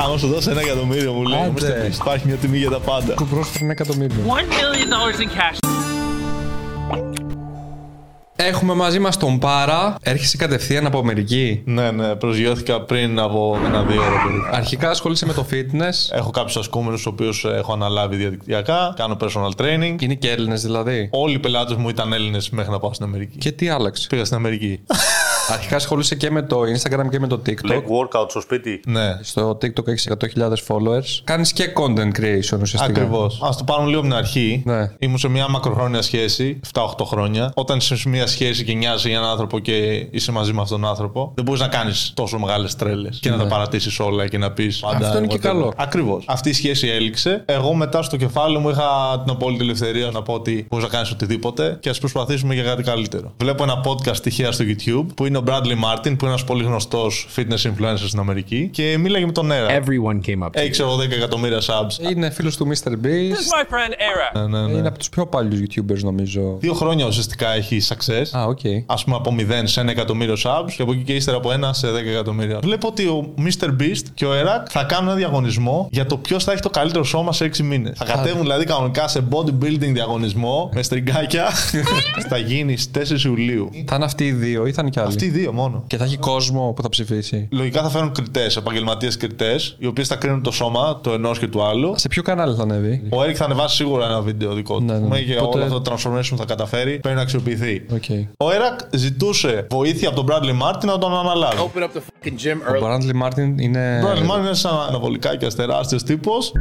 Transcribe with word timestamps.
Άμα 0.00 0.18
σου 0.18 0.26
δώσει 0.26 0.50
ένα 0.50 0.60
εκατομμύριο, 0.60 1.12
μου 1.12 1.22
λέει. 1.22 1.38
Άντε. 1.38 1.48
Είμαστε 1.48 1.72
πίσω. 1.86 1.98
Υπάρχει 2.02 2.26
μια 2.26 2.36
τιμή 2.36 2.58
για 2.58 2.70
τα 2.70 2.78
πάντα. 2.80 3.14
Του 3.14 3.26
πρόσφερε 3.26 3.64
ένα 3.64 3.72
εκατομμύριο. 3.72 4.16
$1 4.26 4.28
million 4.30 5.20
in 5.22 5.26
cash. 5.26 5.58
Έχουμε 8.36 8.74
μαζί 8.74 8.98
μας 8.98 9.16
τον 9.16 9.38
Πάρα. 9.38 9.96
Έρχεσαι 10.02 10.36
κατευθείαν 10.36 10.86
από 10.86 10.98
Αμερική; 10.98 11.62
Ναι, 11.64 11.90
ναι, 11.90 12.14
προσγειώθηκα 12.14 12.80
πριν 12.80 13.18
από 13.18 13.58
ένα-δύο 13.66 14.00
ώρα 14.00 14.22
περίπου. 14.26 14.46
Αρχικά 14.52 14.90
ασχολείσαι 14.90 15.26
με 15.26 15.32
το 15.32 15.46
fitness. 15.50 16.16
Έχω 16.16 16.30
κάποιους 16.30 16.56
ασκούμενους, 16.56 17.02
τους 17.02 17.12
οποίους 17.12 17.44
έχω 17.44 17.72
αναλάβει 17.72 18.16
διαδικτυακά. 18.16 18.94
Κάνω 18.96 19.16
personal 19.20 19.62
training. 19.62 19.96
Είναι 20.00 20.14
και 20.14 20.30
Έλληνες 20.30 20.62
δηλαδή; 20.62 21.08
Όλοι 21.12 21.34
οι 21.34 21.38
πελάτες 21.38 21.76
μου 21.76 21.88
ήταν 21.88 22.12
Έλληνες 22.12 22.50
μέχρι 22.50 22.70
να 22.70 22.78
πάω 22.78 22.92
στην 22.92 23.06
Αμερική. 23.06 23.38
Και 23.38 23.52
τι 23.52 23.68
άλλαξε; 23.68 24.06
Πήγα 24.08 24.24
στην 24.24 24.36
Αμερική. 24.36 24.80
Αρχικά 25.48 25.76
ασχολείσαι 25.76 26.14
και 26.14 26.30
με 26.30 26.42
το 26.42 26.60
Instagram 26.60 27.08
και 27.10 27.20
με 27.20 27.26
το 27.26 27.42
TikTok. 27.46 27.76
workout 27.76 28.26
στο 28.28 28.40
σπίτι. 28.40 28.80
Ναι, 28.86 29.18
Στο 29.20 29.50
TikTok 29.50 29.86
έχει 29.86 30.08
100.000 30.36 30.48
followers. 30.48 31.20
Κάνεις 31.24 31.52
και 31.52 31.72
content 31.76 32.20
creation 32.20 32.58
ουσιαστικά. 32.60 32.84
Ακριβώς. 32.84 33.42
Α 33.42 33.48
το 33.58 33.64
πάρουμε 33.64 33.88
λίγο 33.88 34.00
από 34.00 34.08
την 34.08 34.16
αρχή. 34.18 34.62
Ναι. 34.64 34.90
Ήμουν 34.98 35.18
σε 35.18 35.28
μια 35.28 35.48
μακροχρόνια 35.48 36.02
σχέση, 36.02 36.60
7-8 36.72 37.04
χρόνια. 37.04 37.52
Όταν 37.54 37.76
είσαι 37.76 37.96
σε 37.96 38.08
μια 38.08 38.26
σχέση 38.26 38.64
και 38.64 38.72
νοιάζει 38.72 39.08
για 39.08 39.18
έναν 39.18 39.30
άνθρωπο 39.30 39.58
και 39.58 40.06
είσαι 40.10 40.32
μαζί 40.32 40.52
με 40.52 40.60
αυτόν 40.60 40.80
τον 40.80 40.90
άνθρωπο, 40.90 41.32
δεν 41.34 41.44
μπορείς 41.44 41.60
να 41.60 41.68
κάνεις 41.68 42.12
τόσο 42.14 42.38
μεγάλες 42.38 42.76
τρέλες 42.76 43.18
και 43.18 43.30
να 43.30 43.36
τα 43.36 43.46
παρατήσεις 43.46 43.98
όλα 44.00 44.28
και 44.28 44.38
να 44.38 44.52
πεις 44.52 44.80
πάντα. 44.80 44.98
Ναι. 44.98 45.06
Αυτό 45.06 45.18
είναι 45.18 45.26
και 45.26 45.38
καλό. 45.38 45.72
Ακριβώς. 45.76 46.24
Αυτή 46.26 46.48
η 46.48 46.52
σχέση 46.52 46.88
έληξε. 46.88 47.42
Εγώ 47.46 47.74
μετά 47.74 48.02
στο 48.02 48.16
κεφάλι 48.16 48.58
μου 48.58 48.68
είχα 48.68 49.20
την 49.24 49.32
απόλυτη 49.34 49.62
ελευθερία 49.62 50.10
να 50.10 50.22
πω 50.22 50.32
ότι 50.32 50.66
μπορείς 50.70 50.86
να 50.86 50.92
κάνεις 50.92 51.10
οτιδήποτε 51.10 51.76
και 51.80 51.88
ας 51.88 51.98
προσπαθήσουμε 51.98 52.54
για 52.54 52.62
κάτι 52.62 52.82
καλύτερο. 52.82 53.32
Βλέπω 53.38 53.62
ένα 53.62 53.84
podcast 53.84 54.16
τυχαία 54.16 54.52
στο 54.52 54.64
YouTube 54.68 55.06
που 55.14 55.26
είναι 55.26 55.35
ο 55.36 55.42
Bradley 55.46 55.84
Martin, 55.84 56.02
που 56.02 56.24
είναι 56.24 56.28
ένας 56.28 56.44
πολύ 56.44 56.64
γνωστός 56.64 57.28
fitness 57.36 57.66
influencer 57.70 58.04
στην 58.06 58.18
Αμερική 58.18 58.68
και 58.72 58.96
μίλαγε 58.98 59.26
με 59.26 59.32
τον 59.32 59.46
Νέρα. 59.46 59.68
Everyone 59.80 60.28
came 60.28 60.42
up 60.42 60.46
to 60.46 60.50
Έχει 60.52 60.66
you. 60.66 60.70
ξέρω 60.70 60.96
10 60.96 61.10
εκατομμύρια 61.10 61.58
subs. 61.60 62.10
Είναι 62.10 62.30
φίλος 62.30 62.56
του 62.56 62.68
Mr. 62.68 62.88
Beast. 62.90 62.96
My 62.96 63.64
friend 63.72 63.92
Airrack. 63.92 64.48
Ναι, 64.48 64.58
ναι, 64.58 64.66
ναι. 64.66 64.72
Είναι 64.78 64.88
από 64.88 64.98
τους 64.98 65.08
πιο 65.08 65.26
παλιούς 65.26 65.60
YouTubers 65.60 65.98
νομίζω. 66.02 66.56
Δύο 66.58 66.74
χρόνια 66.74 67.06
ουσιαστικά 67.06 67.54
έχει 67.54 67.80
success. 67.88 68.38
Α, 68.38 68.44
οκ. 68.44 68.60
Α 68.86 68.94
πούμε 69.04 69.16
από 69.16 69.34
0 69.38 69.42
σε 69.64 69.80
1 69.80 69.88
εκατομμύριο 69.88 70.34
subs 70.44 70.70
και 70.76 70.82
από 70.82 70.92
εκεί 70.92 71.02
και 71.02 71.14
ύστερα 71.14 71.36
από 71.36 71.50
1 71.50 71.54
σε 71.70 71.88
10 71.90 71.94
εκατομμύρια. 71.94 72.58
Βλέπω 72.62 72.88
ότι 72.88 73.06
ο 73.06 73.34
Mr. 73.38 73.66
Beast 73.80 74.02
και 74.14 74.26
ο 74.26 74.30
Airrack 74.32 74.66
θα 74.68 74.84
κάνουν 74.84 75.06
ένα 75.08 75.16
διαγωνισμό 75.16 75.88
για 75.90 76.06
το 76.06 76.16
ποιος 76.16 76.44
θα 76.44 76.52
έχει 76.52 76.60
το 76.62 76.70
καλύτερο 76.70 77.04
σώμα 77.04 77.32
σε 77.32 77.50
6 77.56 77.58
μήνες. 77.58 77.98
Θα 77.98 78.04
κατέβουν 78.04 78.40
δηλαδή 78.40 78.64
κανονικά 78.64 79.08
σε 79.08 79.24
bodybuilding 79.30 79.92
διαγωνισμό 79.92 80.70
με 80.74 80.82
στριγκάκια. 80.82 81.44
θα 82.30 82.36
γίνει 82.38 82.76
στις 82.76 83.20
4 83.22 83.24
Ιουλίου. 83.24 83.70
Θα 83.86 83.94
είναι 83.96 84.04
αυτοί 84.04 84.24
οι 84.24 84.32
δύο 84.32 84.66
ή 84.66 84.72
θα 84.72 84.80
είναι 84.80 84.90
κι 84.90 84.98
άλλοι; 84.98 85.08
Αυτοί 85.08 85.25
οι 85.26 85.30
δύο 85.30 85.52
μόνο. 85.52 85.84
Και 85.86 85.96
θα 85.96 86.04
έχει 86.04 86.16
κόσμο 86.16 86.72
που 86.76 86.82
θα 86.82 86.88
ψηφίσει. 86.88 87.48
Λογικά 87.52 87.82
θα 87.82 87.88
φέρουν 87.88 88.12
κριτές, 88.12 88.56
επαγγελματίες 88.56 89.16
κριτές, 89.16 89.76
οι 89.78 89.86
οποίοι 89.86 90.04
θα 90.04 90.16
κρίνουν 90.16 90.42
το 90.42 90.50
σώμα 90.50 90.96
του 91.02 91.10
ενός 91.10 91.38
και 91.38 91.46
του 91.48 91.62
άλλου. 91.62 91.92
Σε 91.96 92.08
ποιο 92.08 92.22
κανάλι 92.22 92.54
θα 92.56 92.62
ανέβει; 92.62 93.02
Ο 93.10 93.22
Airrack 93.22 93.32
θα 93.32 93.44
ανεβάσει 93.44 93.76
σίγουρα 93.76 94.04
ένα 94.04 94.20
βίντεο 94.20 94.54
δικό 94.54 94.78
του. 94.78 94.84
Ναι, 94.84 94.92
ναι. 94.92 94.98
Πούμε, 94.98 95.18
Και 95.20 95.36
Οπότε- 95.40 95.54
όλο 95.64 95.76
αυτό 95.76 95.80
το 95.80 95.92
transformation 95.92 96.28
που 96.30 96.36
θα 96.36 96.44
καταφέρει 96.44 96.98
πρέπει 96.98 97.16
να 97.16 97.22
αξιοποιηθεί. 97.22 97.84
Οκ. 97.92 98.04
Ο 98.36 98.52
Airrack 98.52 98.78
ζητούσε 98.94 99.66
βοήθεια 99.70 100.08
από 100.08 100.24
τον 100.24 100.26
Bradley 100.30 100.62
Martyn 100.66 100.84
να 100.84 100.98
τον 100.98 101.14
αναλάβει. 101.18 101.56
Open 101.74 101.82
up 101.82 101.86
the 101.86 101.98
fucking 102.00 102.28
gym 102.32 102.56
Ο 102.70 102.76
early. 102.76 102.80
Bradley 102.80 103.14
Martyn 103.14 103.58
είναι. 103.58 104.00
Ο 104.04 104.08
Bradley 104.08 104.30
Martyn 104.34 104.38
είναι 104.38 104.54
ένας 104.54 104.78
αναβολικάκιας 104.88 105.48
τεράστιος 105.50 106.02
τύπος, 106.02 106.52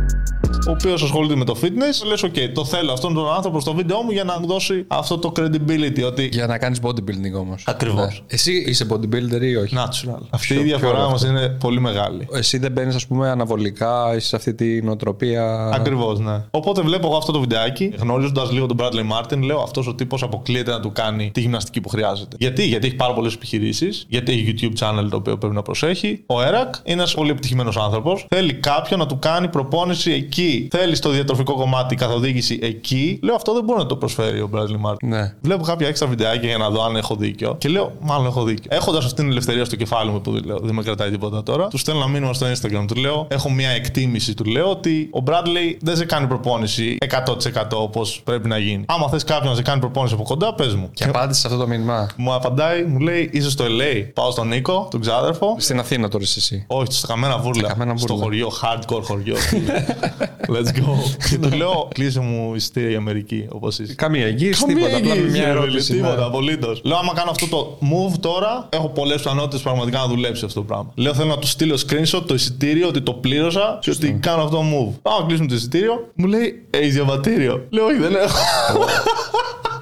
ο 0.67 0.71
οποίος 0.71 1.03
ασχολείται 1.03 1.35
με 1.35 1.45
το 1.45 1.55
fitness. 1.61 2.05
Λες, 2.07 2.23
OK, 2.25 2.49
το 2.53 2.65
θέλω 2.65 2.91
αυτόν 2.91 3.13
τον 3.13 3.33
άνθρωπο 3.33 3.59
στο 3.59 3.73
βίντεο 3.73 4.01
μου 4.01 4.11
για 4.11 4.23
να 4.23 4.39
μου 4.39 4.47
δώσει 4.47 4.85
αυτό 4.87 5.17
το 5.17 5.31
credibility 5.39 6.03
ότι. 6.05 6.29
Για 6.31 6.47
να 6.47 6.57
κάνεις 6.57 6.79
bodybuilding 6.83 7.39
όμως. 7.39 7.63
Ακριβώς. 7.67 8.23
Εσύ 8.27 8.63
είσαι 8.67 8.85
bodybuilder 8.89 9.41
ή 9.41 9.55
όχι; 9.55 9.75
Natural. 9.77 10.21
Αυτή 10.29 10.53
η 10.53 10.55
Ποιο- 10.55 10.65
διαφορά 10.65 10.93
ποιο 10.93 11.09
μας 11.09 11.23
αυτό; 11.23 11.27
είναι 11.37 11.49
πολύ 11.49 11.79
μεγάλη. 11.79 12.27
Εσύ 12.33 12.57
δεν 12.57 12.71
μπαίνεις, 12.71 12.95
ας 12.95 13.07
πούμε, 13.07 13.29
αναβολικά, 13.29 14.13
είσαι 14.15 14.27
σε 14.27 14.35
αυτή 14.35 14.53
τη 14.53 14.81
νοοτροπία. 14.81 15.69
Ακριβώς, 15.73 16.19
ναι. 16.19 16.43
Οπότε 16.51 16.81
βλέπω 16.81 17.07
εγώ 17.07 17.17
αυτό 17.17 17.31
το 17.31 17.39
βιντεάκι, 17.39 17.93
γνωρίζοντα 17.97 18.43
λίγο 18.51 18.65
τον 18.65 18.77
Bradley 18.79 19.03
Martin, 19.19 19.39
λέω 19.43 19.59
αυτός 19.61 19.87
ο 19.87 19.95
τύπος 19.95 20.23
αποκλείεται 20.23 20.71
να 20.71 20.79
του 20.79 20.91
κάνει 20.91 21.31
τη 21.33 21.41
γυμναστική 21.41 21.81
που 21.81 21.89
χρειάζεται. 21.89 22.35
Γιατί, 22.39 22.65
Γιατί 22.65 22.87
έχει 22.87 22.95
πάρα 22.95 23.13
πολλές 23.13 23.33
επιχειρήσεις, 23.33 24.05
γιατί 24.09 24.31
έχει 24.31 24.53
YouTube 24.57 24.79
channel 24.83 25.07
το 25.09 25.17
οποίο 25.17 25.37
πρέπει 25.37 25.55
να 25.55 25.61
προσέχει. 25.61 26.23
Ο 26.25 26.35
Eric 26.41 26.79
είναι 26.83 27.01
ένας 27.01 27.13
πολύ 27.13 27.29
επιτυχημένος 27.29 27.77
άνθρωπος. 27.77 28.25
Θέλει 28.29 28.53
κάποιον 28.53 28.99
να 28.99 29.05
του 29.05 29.19
κάνει 29.19 29.47
προπόνηση 29.47 30.11
εκεί. 30.11 30.54
Θέλεις 30.71 30.97
στο 30.97 31.09
διατροφικό 31.09 31.53
κομμάτι 31.55 31.95
καθοδήγηση 31.95 32.59
εκεί. 32.61 33.19
Λέω 33.23 33.35
αυτό 33.35 33.53
δεν 33.53 33.63
μπορεί 33.63 33.79
να 33.79 33.85
το 33.85 33.95
προσφέρει 33.95 34.39
ο 34.39 34.49
Bradley 34.53 34.89
Martin. 34.89 34.95
Ναι. 35.01 35.33
Βλέπω 35.41 35.63
κάποια 35.63 35.87
έξτρα 35.87 36.07
βιντεάκια 36.07 36.49
για 36.49 36.57
να 36.57 36.69
δω 36.69 36.83
αν 36.83 36.95
έχω 36.95 37.15
δίκιο. 37.15 37.55
Και 37.57 37.69
λέω, 37.69 37.91
μάλλον 37.99 38.25
έχω 38.25 38.43
δίκιο. 38.43 38.69
Έχοντας 38.75 39.05
αυτή 39.05 39.21
την 39.21 39.31
ελευθερία 39.31 39.65
στο 39.65 39.75
κεφάλι 39.75 40.11
μου 40.11 40.21
που 40.21 40.31
δεν, 40.31 40.43
λέω, 40.45 40.59
δεν 40.59 40.75
με 40.75 40.83
κρατάει 40.83 41.09
τίποτα 41.11 41.43
τώρα, 41.43 41.67
του 41.67 41.77
στέλνω 41.77 42.01
ένα 42.01 42.09
μήνυμα 42.09 42.33
στο 42.33 42.47
Instagram. 42.47 42.85
Του 42.87 42.95
λέω, 42.95 43.27
έχω 43.29 43.49
μια 43.51 43.69
εκτίμηση. 43.69 44.33
Του 44.33 44.43
λέω 44.45 44.69
ότι 44.69 45.09
ο 45.13 45.23
Bradley 45.27 45.77
δεν 45.81 45.95
σε 45.95 46.05
κάνει 46.05 46.27
προπόνηση 46.27 46.97
100% 47.25 47.63
όπως 47.73 48.21
πρέπει 48.23 48.47
να 48.47 48.57
γίνει. 48.57 48.83
Άμα 48.87 49.09
θες 49.09 49.23
κάποιον 49.23 49.49
να 49.49 49.55
σε 49.55 49.61
κάνει 49.61 49.79
προπόνηση 49.79 50.13
από 50.13 50.23
κοντά, 50.23 50.53
πες 50.53 50.73
μου. 50.75 50.89
Και 50.93 51.03
απάντησε 51.03 51.39
σε 51.39 51.47
αυτό 51.47 51.59
το 51.59 51.67
μήνυμα. 51.67 52.09
Μου 52.17 52.33
απαντάει, 52.33 52.83
μου 52.83 52.99
λέει, 52.99 53.29
είσαι 53.33 53.49
στο 53.49 53.65
LA. 53.65 54.09
Πάω 54.13 54.31
στον 54.31 54.47
Νίκο, 54.47 54.87
τον 54.91 55.01
ξάδερφο. 55.01 55.55
Στην 55.59 55.79
Αθήνα 55.79 56.09
τώρα 56.09 56.23
είσαι 56.23 56.39
εσύ. 56.39 56.63
Όχι, 56.67 56.91
στα 56.91 57.07
καμένα 57.07 57.37
βούρλα. 57.37 57.67
καμένα 57.67 57.97
Στο 57.97 58.07
βούρλα. 58.07 58.23
χωριό, 58.23 58.51
hardcore 58.61 59.03
χωριό. 59.03 59.35
Let's 60.47 60.79
go. 60.79 60.95
και 61.29 61.37
του 61.37 61.55
λέω, 61.57 61.87
κλείσε 61.93 62.19
μου 62.19 62.55
εισιτήρια 62.55 62.89
για 62.89 62.97
Αμερική, 62.97 63.47
όπως 63.49 63.79
είσαι. 63.79 63.95
Καμία 63.95 64.25
εγγύηση, 64.25 64.65
τίποτα. 64.65 64.97
Απλά 64.97 65.07
με 65.07 65.13
εγγύηση, 65.13 65.31
μια 65.31 65.43
ρε, 65.45 65.49
ερώτηση. 65.49 65.93
Τίποτα, 65.93 66.15
ναι. 66.15 66.23
απολύτως. 66.23 66.81
Λέω, 66.83 66.97
άμα 66.97 67.13
κάνω 67.13 67.29
αυτό 67.29 67.47
το 67.47 67.77
move 67.81 68.19
τώρα, 68.19 68.69
έχω 68.69 68.89
πολλές 68.89 69.17
πιθανότητες 69.17 69.61
πραγματικά 69.61 69.97
να 69.99 70.07
δουλέψει 70.07 70.45
αυτό 70.45 70.59
το 70.59 70.65
πράγμα. 70.65 70.91
Λέω, 70.95 71.13
θέλω 71.13 71.29
να 71.29 71.37
του 71.37 71.47
στείλω 71.47 71.79
screenshot 71.87 72.23
το 72.27 72.33
εισιτήριο 72.33 72.87
ότι 72.87 73.01
το 73.01 73.13
πλήρωσα 73.13 73.77
και 73.81 73.89
ότι 73.89 74.17
κάνω 74.21 74.43
αυτό 74.43 74.55
το 74.55 74.63
move. 74.63 74.99
Πάω 75.01 75.19
να 75.19 75.25
κλείσουμε 75.25 75.47
το 75.47 75.55
εισιτήριο, 75.55 76.09
μου 76.15 76.27
λέει, 76.27 76.65
έχει 76.69 76.89
διαβατήριο. 76.89 77.65
Λέω, 77.69 77.85
όχι, 77.85 77.97
δεν 77.97 78.15
έχω. 78.15 78.37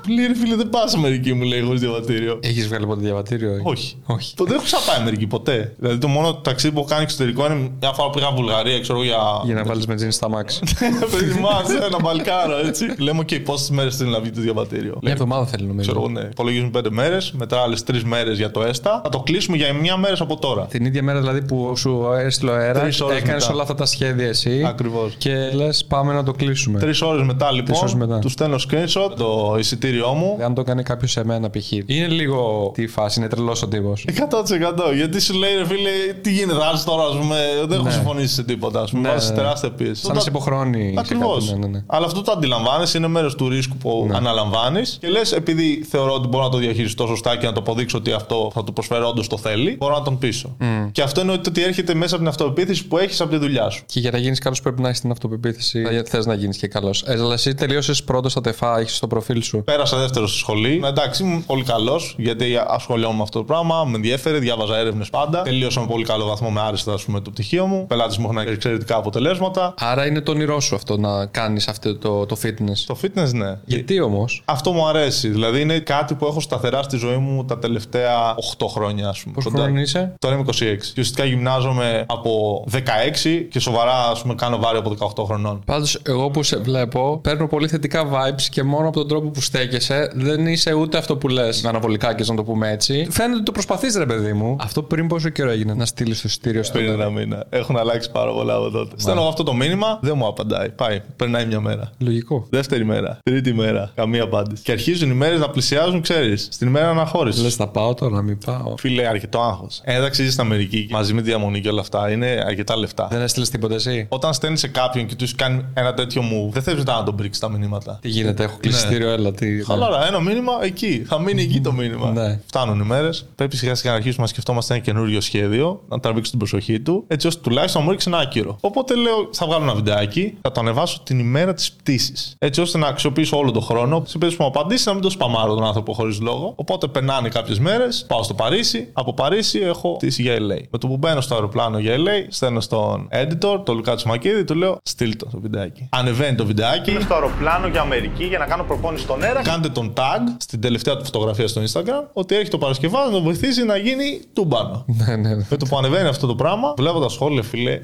Μου 0.08 0.16
λέει, 0.16 0.25
ρε 0.28 0.36
φίλε, 0.36 0.56
δεν 0.56 0.69
πας 0.69 0.94
Αμερική, 0.96 1.34
μου 1.34 1.44
λέει, 1.44 1.62
χωρίς 1.62 1.80
διαβατήριο. 1.81 2.40
Έχεις 2.41 2.68
βγάλει 2.68 2.86
ποτέ 2.86 3.02
διαβατήριο. 3.02 3.59
Όχι. 3.64 3.96
Όχι. 4.06 4.36
Το 4.36 4.44
δεν 4.44 4.53
έχω 4.56 4.64
ξαναπάει 4.64 4.96
Αμερική 5.00 5.28
ποτέ. 5.28 5.75
Δηλαδή 5.80 5.97
το 5.97 6.08
μόνο 6.08 6.34
ταξίδι 6.36 6.74
που 6.74 6.80
έχω 6.80 6.90
κάνει 6.90 7.03
εξωτερικό 7.03 7.46
είναι 7.46 7.69
μια 7.80 7.91
φορά 7.94 8.09
που 8.09 8.14
πήγα 8.19 8.31
Βουλγαρία, 8.31 8.80
ξέρω 8.80 8.97
εγώ, 8.97 9.08
για. 9.08 9.18
Για 9.46 9.53
να 9.56 9.64
βάλεις 9.64 9.88
μπενζίνη 9.88 10.12
στα 10.12 10.30
μάξι. 10.30 10.59
Προετοιμάσαι 11.12 11.75
ένα 11.86 11.97
μπαλκάρο, 12.02 12.58
έτσι. 12.68 12.86
Λέμε 13.00 13.24
και 13.24 13.40
πόσες 13.40 13.69
μέρες 13.69 13.96
θέλει 13.96 14.09
να 14.09 14.19
βγει 14.19 14.30
το 14.30 14.41
διαβατήριο. 14.41 14.97
Μια 15.02 15.12
εβδομάδα 15.12 15.46
θέλει 15.46 15.75
Ξέρω 15.80 15.97
εγώ, 15.97 16.08
νομίζω. 16.08 16.22
ναι. 16.25 16.30
Υπολογίζουμε 16.31 16.70
πέντε 16.70 16.90
μέρες, 16.91 17.31
μετά 17.38 17.62
άλλες 17.62 17.84
τρεις 17.84 18.03
μέρες 18.03 18.38
για 18.38 18.52
το 18.52 18.62
ΕΣΤΑ. 18.64 19.02
Θα 19.03 19.09
το 19.09 19.20
κλείσουμε 19.20 19.58
για 19.58 19.74
μια 19.74 19.97
μέρα 19.97 20.16
από 20.20 20.38
τώρα. 20.40 20.66
Την 20.66 20.85
ίδια 20.85 21.03
μέρα 21.03 21.20
δηλαδή 21.20 21.41
που 21.41 21.74
σου 21.78 22.06
έστειλε 22.20 22.52
ο 22.52 22.53
αέρας, 22.56 22.81
Τρεις 22.81 23.02
ώρες 23.02 23.18
έκανες 23.18 23.41
μετά. 23.41 23.53
όλα 23.53 23.62
αυτά 23.62 23.75
τα 23.75 23.85
σχέδια 23.85 24.28
εσύ. 24.28 24.64
Ακριβώς. 24.68 25.14
Και 25.18 25.35
λες, 25.53 25.85
πάμε 25.85 26.14
να 26.14 26.24
το 26.24 26.31
κλείσουμε. 26.31 26.80
Τρεις 26.80 27.02
ώρες 27.02 27.25
μετά 27.25 27.47
Τρεις 27.66 27.78
ώρες 27.80 27.91
λοιπόν, 27.94 28.08
μετά. 28.08 28.20
του 28.20 28.30
στέλνω 28.30 28.56
screenshot 28.70 29.12
το 29.18 29.56
εισιτήριό 29.94 30.14
μου. 30.14 30.38
Αν 30.44 30.54
το 30.54 30.62
έκανε 30.62 30.81
κάποιος 30.84 31.12
σε 31.12 31.24
μένα 31.26 31.50
π.χ. 31.50 31.72
Είναι 31.72 32.08
λίγο 32.08 32.72
τι 32.74 32.88
φάση, 32.88 33.20
είναι 33.20 33.30
τρελός 33.30 33.62
ο 33.62 33.68
τύπος. 33.68 34.06
100% 34.08 34.94
γιατί 34.96 35.22
σου 35.22 35.34
λέει 35.34 35.56
ρε 35.56 35.66
φίλε, 35.66 35.90
τι 36.22 36.31
γίνεται, 36.31 36.66
άρεσε 36.66 36.86
τώρα, 36.86 37.04
ας 37.04 37.16
πούμε, 37.18 37.36
δεν 37.68 37.72
έχω 37.78 37.84
Ναι. 37.88 37.92
συμφωνήσει 37.92 38.34
σε 38.34 38.44
τίποτα. 38.44 38.82
Α 38.82 38.84
πούμε, 38.92 39.02
Ναι, 39.02 39.09
βάζεις 39.09 39.30
ναι. 39.30 39.36
τεράστια 39.36 39.72
πίεση. 39.72 40.02
Σαν 40.06 40.16
να 40.16 40.22
σε 40.22 40.30
υποχρεώνει. 40.30 40.92
σε 40.94 41.00
Ακριβώς. 41.00 41.46
κάτι, 41.48 41.59
Ναι, 41.59 41.66
ναι, 41.66 41.72
ναι. 41.78 41.84
Αλλά 41.88 42.06
αυτό 42.06 42.22
το 42.22 42.32
αντιλαμβάνεις, 42.32 42.94
είναι 42.94 43.08
μέρος 43.08 43.36
του 43.36 43.50
ρίσκου 43.50 43.78
που 43.78 44.09
αναλαμβάνεις 44.14 44.98
και 45.02 45.08
λες, 45.08 45.32
επειδή 45.32 45.86
θεωρώ 45.90 46.14
ότι 46.14 46.28
μπορώ 46.28 46.44
να 46.44 46.50
το 46.50 46.58
διαχειριστώ 46.58 47.08
σωστά 47.08 47.38
και 47.38 47.46
να 47.46 47.52
το 47.52 47.59
αποδείξω 47.59 47.98
ότι 47.98 48.12
αυτό 48.12 48.52
θα 48.53 48.64
του 48.64 48.74
προσφέρω 48.74 49.08
όντως 49.08 49.28
το 49.28 49.38
θέλει, 49.38 49.76
μπορώ 49.80 49.98
να 49.98 50.02
τον 50.03 50.18
πείσω. 50.18 50.56
Και 50.92 51.02
αυτό 51.02 51.22
είναι 51.22 51.32
ότι 51.32 51.64
έρχεται 51.64 51.94
μέσα 51.94 52.16
από 52.16 52.24
την 52.24 52.28
αυτοπεποίθηση 52.28 52.88
που 52.88 52.98
έχεις 52.98 53.22
από 53.22 53.30
τη 53.32 53.38
δουλειά 53.38 53.70
σου. 53.70 53.84
Και 53.86 54.00
για 54.00 54.12
να 54.12 54.18
γίνεις 54.18 54.40
καλός 54.40 54.62
πρέπει 54.62 54.82
να 54.82 54.88
έχεις 54.88 55.02
την 55.02 55.12
αυτοπεποίθηση. 55.12 55.84
Θες 56.06 56.26
να 56.26 56.34
γίνεις 56.34 56.58
και 56.58 56.68
καλός. 56.68 57.03
Ε, 57.08 57.12
αλλά 57.14 57.34
εσύ 57.34 57.53
τελείωσες 57.53 58.03
πρώτος 58.03 58.32
στα 58.32 58.42
τεφά, 58.42 58.80
έχεις 58.80 58.96
στο 58.96 59.08
προφίλ 59.08 59.42
σου. 59.42 59.64
Πέρασα 59.84 60.02
δεύτερο 60.02 60.28
στη 60.28 60.38
σχολή. 60.38 60.82
Εντάξει, 60.86 61.24
ήμουν 61.24 61.46
πολύ 61.46 61.64
καλός 61.64 62.16
γιατί 62.18 62.46
ασχολιόμουν 62.68 63.16
με 63.18 63.22
αυτό 63.24 63.38
το 63.40 63.46
πράγμα. 63.46 63.84
Με 63.84 63.96
ενδιέφερε, 63.96 64.38
διάβαζα 64.38 64.78
έρευνες 64.78 65.10
πάντα. 65.10 65.42
Τελείωσα 65.42 65.80
με 65.80 65.88
πολύ 65.88 66.04
καλό 66.06 66.26
βαθμό 66.26 66.50
με 66.50 66.62
άριστα 66.62 66.94
ας 66.94 67.04
πούμε, 67.04 67.20
το 67.22 67.30
πτυχίο 67.30 67.66
μου. 67.66 67.86
Πελάτες 67.88 68.18
μου 68.18 68.26
έχουν 68.32 68.48
εξαιρετικά 68.48 68.96
αποτελέσματα. 68.96 69.74
Άρα 69.78 70.06
είναι 70.06 70.22
το 70.22 70.32
όνειρό 70.32 70.59
σου 70.59 70.76
αυτό 70.76 70.97
να 70.97 71.26
κάνεις 71.26 71.68
αυτό 71.68 71.97
το, 71.97 72.26
το 72.26 72.38
fitness; 72.44 72.84
Το 72.88 72.97
fitness, 73.02 73.32
ναι. 73.34 73.58
Γιατί 73.66 74.02
όμως; 74.02 74.41
Αυτό 74.46 74.72
μου 74.72 74.88
αρέσει. 74.88 75.30
Δηλαδή 75.30 75.62
είναι 75.62 75.80
κάτι 75.80 76.14
που 76.14 76.26
έχω 76.26 76.40
σταθερά 76.40 76.84
στη 76.84 76.97
ζωή 76.97 77.18
μου 77.18 77.46
τα 77.46 77.59
τελευταία 77.59 78.36
8 78.58 78.66
χρόνια, 78.68 79.08
ας 79.09 79.20
πούμε. 79.20 79.34
Πόσο 79.36 79.50
Κοντά- 79.50 79.64
χρόνο 79.66 79.79
είσαι, 79.79 80.14
Τώρα 80.20 80.36
είμαι 80.36 80.44
26. 80.44 80.53
Και 80.94 81.00
ουσιαστικά 81.02 81.26
γυμνάζομαι 81.26 82.06
από 82.08 82.64
16 82.72 83.47
και 83.50 83.59
σοβαρά 83.59 84.08
ας 84.12 84.22
πούμε, 84.22 84.36
κάνω 84.36 84.58
βάρη 84.58 84.78
από 84.78 84.90
18 84.90 85.26
χρονών. 85.26 85.62
Πάντως, 85.66 86.00
εγώ 86.03 86.29
που 86.29 86.44
σε 86.44 86.58
βλέπω, 86.58 87.20
παίρνω 87.24 87.47
πολύ 87.47 87.68
θετικά 87.68 88.09
vibes 88.12 88.41
και 88.52 88.64
μόνο 88.64 88.88
από 88.88 88.97
τον 88.97 89.08
τρόπο 89.08 89.29
που 89.29 89.41
στέκεσαι 89.41 89.72
στέκεσαι, 89.79 90.11
δεν 90.16 90.47
είσαι 90.47 90.73
ούτε 90.73 90.97
αυτό 90.97 91.17
που 91.17 91.28
λες 91.28 91.66
αναβολικά 91.66 92.14
και 92.14 92.23
να 92.28 92.35
το 92.35 92.43
πούμε 92.43 92.72
έτσι. 92.72 93.08
Φαίνεται 93.09 93.35
ότι 93.35 93.43
το 93.43 93.52
προσπαθείς, 93.52 93.96
ρε 93.96 94.05
παιδί 94.05 94.34
μου. 94.34 94.55
Αυτό 94.59 94.84
πριν 94.84 95.08
πόσο 95.08 95.29
καιρό 95.29 95.49
έγινε 95.49 95.73
να 95.73 95.85
στείλεις 95.85 96.22
το 96.22 96.28
εισιτήριο 96.28 96.64
στο. 96.64 96.78
Πριν 96.78 96.91
ένα 96.91 97.09
μήνα. 97.09 97.46
Έχουν 97.49 97.78
αλλάξει 97.78 98.11
πάρα 98.11 98.31
πολλά 98.31 98.55
από 98.55 98.70
τότε. 98.70 98.96
Στέλνω 98.97 99.28
αυτό 99.28 99.43
το 99.43 99.53
μήνυμα, 99.53 99.99
δεν 100.02 100.14
μου 100.17 100.28
απαντάει. 100.28 100.70
Πάει. 100.70 101.02
Περνάει 101.16 101.46
μια 101.46 101.59
μέρα. 101.59 101.91
Λογικό. 101.97 102.47
Δεύτερη 102.49 102.85
μέρα. 102.85 103.17
Τρίτη 103.23 103.53
μέρα. 103.53 103.91
Καμία 103.96 104.23
απάντηση. 104.23 104.64
Και 104.64 104.72
αρχίζουν 104.72 105.09
οι 105.09 105.14
μέρες 105.14 105.40
να 105.40 105.49
πλησιάζουν, 105.49 106.02
ξέρεις. 106.02 106.47
Στην 106.52 106.67
ημέρα 106.67 106.90
αναχώρησης. 106.90 107.43
Λες, 107.43 107.55
θα 107.55 107.67
πάω 107.67 107.93
τώρα, 107.93 108.16
να 108.16 108.22
μην 108.22 108.37
πάω. 108.46 108.78
Φίλε, 108.78 109.08
αρκετό 109.08 109.41
άγχος. 109.41 109.81
Ένταξη 109.84 110.31
στην 110.31 110.41
Αμερική 110.41 110.87
μαζί 110.91 111.14
με 111.14 111.22
τη 111.22 111.28
διαμονή 111.28 111.61
και 111.61 111.69
όλα 111.69 111.81
αυτά 111.81 112.11
είναι 112.11 112.43
αρκετά 112.47 112.78
λεφτά. 112.78 113.08
Δεν 113.11 113.22
έστειλες 113.22 113.49
τίποτα 113.49 113.73
εσύ; 113.73 114.05
Όταν 114.09 114.34
στέλνεις 114.34 114.59
σε 114.59 114.67
κάποιον 114.67 115.05
και 115.05 115.16
του 115.16 115.28
κάνει 115.35 115.66
ένα 115.73 115.93
τέτοιο 115.93 116.22
move, 116.22 116.52
δεν 116.52 116.61
θες 116.61 116.76
μετά 116.76 116.96
να 116.96 117.03
τον 117.03 117.16
πρίξεις 117.16 117.41
τα 117.41 117.49
μηνύματα. 117.49 117.97
Τι 118.02 118.09
γίνεται, 118.09 118.43
έχω 118.43 118.58
κλείσει 118.59 118.78
εισιτήριο, 118.78 119.09
έλα. 119.09 119.31
Τι... 119.31 119.63
Χαλάρα, 119.66 120.08
ένα 120.08 120.20
μήνυμα 120.20 120.52
εκεί. 120.62 121.04
Θα 121.08 121.20
μείνει 121.20 121.42
εκεί 121.42 121.62
το 121.62 121.72
μήνυμα. 121.72 122.12
Ναι. 122.12 122.40
Φτάνουν 122.46 122.80
οι 122.80 122.84
μέρες. 122.84 123.26
Πρέπει 123.36 123.56
σιγά 123.56 123.76
σιγά 123.76 123.92
να 123.92 123.98
αρχίσουμε 123.98 124.22
να 124.22 124.28
σκεφτόμαστε 124.28 124.74
ένα 124.74 124.84
καινούριο 124.84 125.22
σχέδιο, 125.22 125.82
να 125.90 126.00
τραβήξω 126.00 126.30
την 126.30 126.40
προσοχή 126.40 126.80
του, 126.80 127.04
έτσι 127.08 127.28
ώστε 127.28 127.42
τουλάχιστον 127.44 127.82
να 127.82 127.86
μου 127.86 127.92
ρίξει 127.92 128.10
ένα 128.10 128.18
άκυρο. 128.18 128.58
Οπότε 128.60 128.96
λέω, 128.96 129.30
θα 129.32 129.46
βγάλω 129.46 129.64
ένα 129.64 129.76
βιντεάκι, 129.76 130.38
θα 130.42 130.52
το 130.52 130.60
ανεβάσω 130.60 131.00
την 131.04 131.20
ημέρα 131.20 131.54
της 131.54 131.72
πτήσης. 131.72 132.36
Έτσι 132.40 132.62
ώστε 132.62 132.78
να 132.78 132.88
αξιοποιήσω 132.88 133.38
όλο 133.38 133.52
τον 133.52 133.62
χρόνο. 133.62 133.96
Σε 134.06 134.18
περίπτωση 134.18 134.36
που 134.38 134.44
μου 134.44 134.50
απαντήσει, 134.50 134.88
να 134.88 134.94
μην 134.94 135.02
το 135.02 135.10
σπαμάρω 135.10 135.54
τον 135.54 135.66
άνθρωπο 135.66 135.94
χωρίς 135.94 136.20
λόγο. 136.22 136.54
Οπότε 136.56 136.88
περνάνε 136.88 137.30
κάποιες 137.30 137.60
μέρες, 137.60 138.06
πάω 138.08 138.24
στο 138.24 138.34
Παρίσι. 138.34 138.90
Από 138.94 139.14
Παρίσι 139.14 139.60
έχω 139.60 139.96
πτήσει 139.96 140.22
για 140.22 140.36
LA. 140.36 140.62
Με 140.70 140.78
το 140.78 140.88
που 140.88 140.98
μπαίνω 140.98 141.22
στο 141.22 141.34
αεροπλάνο 141.34 141.80
για 141.80 141.96
LA, 141.96 142.26
στέλνω 142.30 142.60
στον 142.60 143.08
editor, 143.12 143.62
τον 143.66 143.76
Λουκάτσο 143.76 144.08
Μακίδη, 144.08 144.44
του 144.44 144.56
λέω, 144.56 144.78
στείλ 144.84 145.16
το 145.16 145.28
το 145.34 145.40
βιντεάκι. 145.40 145.88
Ανεβαίνει 145.90 146.36
το 146.36 146.46
βιντεάκι. 146.46 146.92
Είμαι 146.92 147.00
στο 147.00 147.14
αεροπλάνο 147.14 147.68
για 147.68 147.82
Αμερική 147.82 148.24
για 148.24 148.38
να 148.38 148.46
κάνω 148.46 148.64
προπόνηση 148.64 149.04
στον 149.04 149.24
αέρα. 149.24 149.42
Κάντε 149.53 149.70
τον 149.70 149.94
tag 149.97 150.35
στην 150.38 150.61
τελευταία 150.61 150.97
του 150.97 151.05
φωτογραφία 151.05 151.47
στο 151.47 151.61
Instagram 151.61 152.08
ότι 152.14 152.35
έχει 152.35 152.50
το 152.50 152.58
Παρασκευά 152.58 153.05
να 153.05 153.11
τον 153.11 153.23
βοηθήσει 153.23 153.64
να 153.64 153.78
γίνει 153.78 154.22
τούμπανο. 154.34 154.85
Ναι, 154.88 155.16
ναι. 155.16 155.35
Με 155.50 155.58
το 155.58 155.66
που 155.66 155.78
ανεβαίνει 155.78 156.08
αυτό 156.08 156.28
το 156.28 156.35
πράγμα, 156.35 156.73
βλέπω 156.78 157.00
τα 157.00 157.09
σχόλια, 157.09 157.44
φιλέ. 157.44 157.79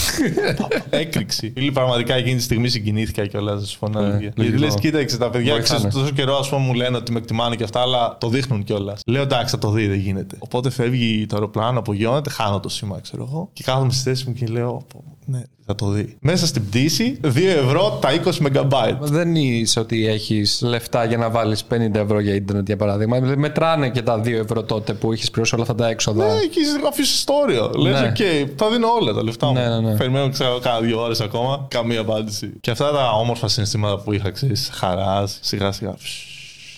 Έκρηξη. 0.90 1.52
Φίλοι, 1.56 1.72
πραγματικά 1.72 2.14
εκείνη 2.14 2.36
τη 2.36 2.42
στιγμή 2.42 2.68
συγκινήθηκα 2.68 3.26
κιόλας. 3.26 3.68
Συμφωνώ. 3.68 4.00
Ναι, 4.00 4.16
Γιατί 4.20 4.40
λογικό. 4.40 4.58
λες, 4.64 4.74
κοίταξε, 4.74 5.18
τα 5.18 5.30
παιδιά 5.30 5.52
Βοηθάνε. 5.54 5.78
ξέρεις, 5.78 5.94
τόσο 5.96 6.12
καιρό 6.14 6.36
ας 6.36 6.48
πούμε, 6.48 6.60
μου 6.66 6.74
λένε 6.74 6.96
ότι 6.96 7.12
με 7.12 7.18
εκτιμάνε 7.18 7.56
και 7.56 7.64
αυτά, 7.64 7.80
αλλά 7.80 8.16
το 8.20 8.28
δείχνουν 8.28 8.64
κιόλας. 8.64 9.00
Λέω 9.06 9.22
εντάξει, 9.22 9.50
θα 9.54 9.58
το 9.58 9.70
δει, 9.70 9.86
δεν 9.86 9.98
γίνεται. 9.98 10.36
Οπότε 10.38 10.70
φεύγει 10.70 11.26
το 11.26 11.34
αεροπλάνο, 11.36 11.78
απογειώνεται, 11.78 12.30
χάνω 12.30 12.60
το 12.60 12.68
σήμα, 12.68 12.98
ξέρω 13.00 13.26
εγώ. 13.30 13.50
Και 13.52 13.62
κάθομαι 13.62 13.92
στη 13.92 14.02
θέση 14.02 14.24
μου 14.28 14.32
και 14.34 14.46
λέω, 14.46 14.84
«Πω, 14.94 15.04
ναι, 15.26 15.42
θα 15.66 15.74
το 15.74 15.86
δει. 15.88 16.16
Μέσα 16.20 16.46
στην 16.46 16.66
πτήση, 16.68 17.18
2 17.22 17.28
ευρώ 17.64 17.98
τα 18.00 18.08
20 18.12 18.30
MB. 18.46 18.96
Δεν 19.00 19.34
είσαι 19.36 19.80
ότι 19.80 20.06
έχεις 20.06 20.60
λεφτά 20.64 21.04
για 21.04 21.16
να 21.16 21.30
βάλεις 21.30 21.64
50 21.64 21.94
ευρώ 21.94 22.20
για 22.20 22.34
ίντερνετ 22.34 22.66
για 22.66 22.76
παράδειγμα. 22.76 23.20
Δηλαδή, 23.20 23.36
Μετράνε 23.36 23.90
και 23.90 24.02
τα 24.02 24.20
2 24.20 24.26
ευρώ 24.26 24.62
τότε 24.62 24.92
που 24.92 25.12
είχε 25.12 25.24
πληρώσει 25.32 25.54
όλα 25.54 25.62
αυτά 25.62 25.74
τα 25.74 25.88
έξοδα. 25.88 26.24
Ναι, 26.26 26.32
εκεί 26.32 26.58
αφήσει 26.88 27.24
story. 27.26 27.76
Λες, 27.78 28.00
Ναι. 28.00 28.06
οκ, 28.08 28.48
θα 28.56 28.70
δίνω 28.70 28.86
όλα 29.00 29.12
τα 29.12 29.22
λεφτά 29.22 29.46
μου. 29.46 29.52
Ναι, 29.52 29.80
ναι, 29.80 29.83
ναι. 29.84 29.96
Περιμένω, 29.96 30.28
ξέρω, 30.28 30.58
κάνα 30.58 30.80
δύο 30.80 31.02
ώρες 31.02 31.20
ακόμα. 31.20 31.66
Καμία 31.70 32.00
απάντηση. 32.00 32.52
Και 32.60 32.70
αυτά 32.70 32.92
τα 32.92 33.10
όμορφα 33.10 33.48
συναισθήματα 33.48 34.02
που 34.02 34.12
είχα, 34.12 34.30
ξέρεις, 34.30 34.70
χαράς, 34.72 35.38
σιγά 35.40 35.72
σιγά. 35.72 35.94
φσ, 35.98 36.33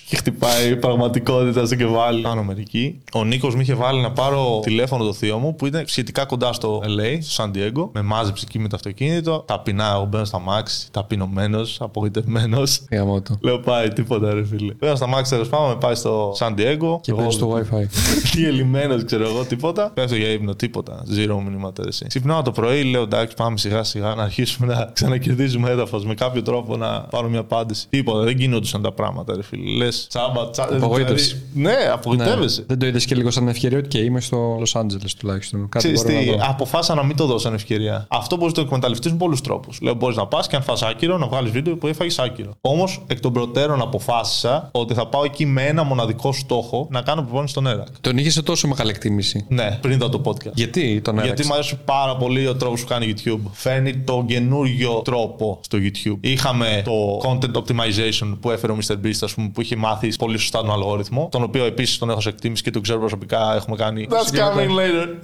Και 0.09 0.17
χτυπάει 0.17 0.71
η 0.71 0.77
πραγματικότητα 0.77 1.67
στο 1.67 1.75
κεφάλι. 1.75 2.21
Πάω 2.23 2.43
Αμερική. 2.43 3.01
Ο 3.13 3.25
Νίκος 3.25 3.55
μου 3.55 3.61
είχε 3.61 3.75
βάλει 3.75 4.01
να 4.01 4.13
πάρω 4.13 4.61
τηλέφωνο 4.63 5.05
το 5.05 5.13
θείο 5.13 5.39
μου 5.39 5.55
που 5.55 5.67
ήταν 5.67 5.83
σχετικά 5.87 6.25
κοντά 6.25 6.53
στο 6.53 6.83
LA, 6.85 7.19
στο 7.21 7.45
San 7.45 7.57
Diego. 7.57 7.89
Με 7.93 8.03
μάζεψε 8.03 8.45
εκεί 8.49 8.59
με 8.59 8.69
το 8.69 8.77
αυτοκίνητο. 8.77 9.45
Ταπεινά, 9.47 9.93
εγώ 9.95 10.05
μπαίνω 10.05 10.25
στ' 10.25 10.39
αμάξι. 10.41 10.91
Ταπεινωμένος, 10.91 11.81
απογοητευμένος. 11.81 12.81
Γαμώτο. 12.91 13.39
Λέω 13.41 13.59
πάει, 13.61 13.89
τίποτα 13.89 14.35
ρε 14.35 14.45
φίλε. 14.47 14.73
Μπαίνω 14.79 14.95
στ' 14.95 15.07
αμάξι 15.07 15.31
τέλος 15.33 15.49
πάντων, 15.49 15.69
με 15.69 15.77
πάει 15.77 15.95
στο 15.95 16.37
San 16.39 16.51
Diego. 16.51 16.99
Και 17.01 17.11
Εγώ- 17.11 17.21
παίζει 17.21 17.39
το 17.39 17.57
WiFi. 17.57 17.87
Διαλυμένος, 18.35 19.05
ξέρω 19.05 19.25
εγώ, 19.29 19.45
τίποτα. 19.45 19.91
Πέφτω 19.95 20.17
για 20.17 20.29
ύπνο, 20.29 20.55
τίποτα. 20.55 21.03
Zero 21.17 21.43
μηνύματα 21.49 21.83
εσύ. 21.87 22.07
Ξυπνάω 22.07 22.43
το 22.43 22.51
πρωί, 22.53 22.83
λέω 22.85 23.03
εντάξει, 23.03 23.37
πάμε 23.37 23.59
σιγά 23.59 23.83
σιγά 23.83 24.15
να 24.15 24.23
αρχίσουμε 24.23 24.75
να 24.75 24.91
ξανακερδίζουμε 24.93 25.71
έδαφος. 25.71 26.05
Με 26.05 26.15
κάποιο 26.15 26.43
τρόπο 26.43 26.77
να 26.77 27.01
πάρω 27.01 27.29
μια 27.29 27.41
απάντηση. 27.41 27.87
Τίποτα, 27.91 28.21
δεν 28.25 28.37
γινόντουσαν 28.37 28.83
τα 28.83 28.93
πράγματα, 28.93 29.37
ρε 29.37 29.43
φίλε. 29.43 29.85
Λες 29.85 29.95
τσάμπα, 30.09 30.51
τσάμπα. 30.51 30.77
Απογοήτευση. 30.77 31.43
ναι, 31.55 31.75
απογοητεύεσαι. 31.93 32.65
Δεν 32.69 32.79
το 32.79 32.87
είδες 32.87 33.05
και 33.05 33.15
λίγο 33.15 33.31
σαν 33.31 33.49
ευκαιρία 33.49 33.79
ότι 33.79 33.89
και 33.89 33.99
είμαι 33.99 34.21
στο 34.21 34.37
Λο 34.37 34.67
Άντζελε 34.75 35.05
τουλάχιστον. 35.19 35.69
Κάτι 35.69 35.79
Ξέρεις 35.93 36.03
μπορώ 36.03 36.15
να 36.15 36.21
τι, 36.25 36.31
δω. 36.31 36.37
αποφάσισα 36.49 36.95
να 36.95 37.03
μην 37.05 37.17
το 37.17 37.27
δώσω 37.27 37.39
σαν 37.39 37.55
ευκαιρία. 37.55 38.07
Αυτό 38.09 38.37
μπορείς 38.37 38.53
να 38.57 38.59
το 38.63 38.67
εκμεταλλευτείς 38.67 39.11
με 39.13 39.17
πολλούς 39.19 39.41
τρόπους. 39.41 39.81
Λέω: 39.81 39.95
Μπορείς 39.95 40.17
να 40.17 40.27
πας 40.27 40.47
και 40.47 40.57
αν 40.57 40.63
φας 40.63 40.83
άκυρο, 40.83 41.19
να 41.19 41.27
βγάλεις 41.27 41.51
βίντεο 41.51 41.77
που 41.77 41.87
έφαγες 41.87 42.19
άκυρο. 42.19 42.57
Όμως, 42.61 43.03
εκ 43.07 43.21
των 43.21 43.33
προτέρων 43.33 43.81
αποφάσισα 43.81 44.69
ότι 44.73 44.95
θα 44.95 45.07
πάω 45.07 45.25
εκεί 45.25 45.47
με 45.47 45.63
ένα 45.67 45.83
μοναδικό 45.85 46.33
στόχο 46.33 46.87
να 46.91 47.01
κάνω 47.03 47.23
προπόνηση 47.23 47.53
στον 47.53 47.67
αέρα. 47.67 47.85
Τον 48.01 48.19
είχες 48.19 48.33
σε 48.33 48.43
τόσο 48.43 48.69
μεγάλη 48.69 48.91
εκτίμηση. 48.91 49.45
Ναι, 49.49 49.79
πριν 49.81 49.99
δω 49.99 50.09
το 50.09 50.21
podcast. 50.25 50.53
Γιατί 50.55 51.01
τον 51.01 51.15
Γιατί 51.15 51.29
έδειξε. 51.31 51.49
μου 51.49 51.55
αρέσει 51.55 51.79
πάρα 51.85 52.17
πολύ 52.17 52.47
ο 52.47 52.57
τρόπος 52.57 52.81
που 52.81 52.87
κάνει 52.87 53.15
YouTube. 53.17 53.41
Φέρνει 53.53 53.97
τον 53.97 54.27
καινούριο 54.27 54.91
τρόπο 55.05 55.61
στο 55.63 55.79
YouTube. 55.81 56.17
Είχαμε 56.21 56.83
το 56.85 57.21
content 57.29 57.53
optimization 57.63 58.37
που 58.41 58.51
έφερε 58.51 58.73
ο 58.73 58.79
MrBeast, 58.87 59.19
ας 59.21 59.35
πούμε, 59.35 59.49
που 59.49 59.61
είχε 59.61 59.77
μάθεις 59.87 60.17
πολύ 60.17 60.39
σωστά 60.39 60.61
τον 60.61 60.73
αλγόριθμο. 60.73 61.29
Τον 61.31 61.43
οποίο 61.43 61.65
επίσης 61.65 61.99
τον 61.99 62.11
έχω 62.11 62.21
σε 62.21 62.29
εκτίμηση 62.29 62.63
και 62.63 62.71
τον 62.71 62.83
ξέρω 62.83 62.99
προσωπικά. 62.99 63.55
Έχουμε 63.55 63.77
κάνει. 63.77 64.09
That's 64.11 64.39
coming 64.39 64.71
later. 64.81 65.07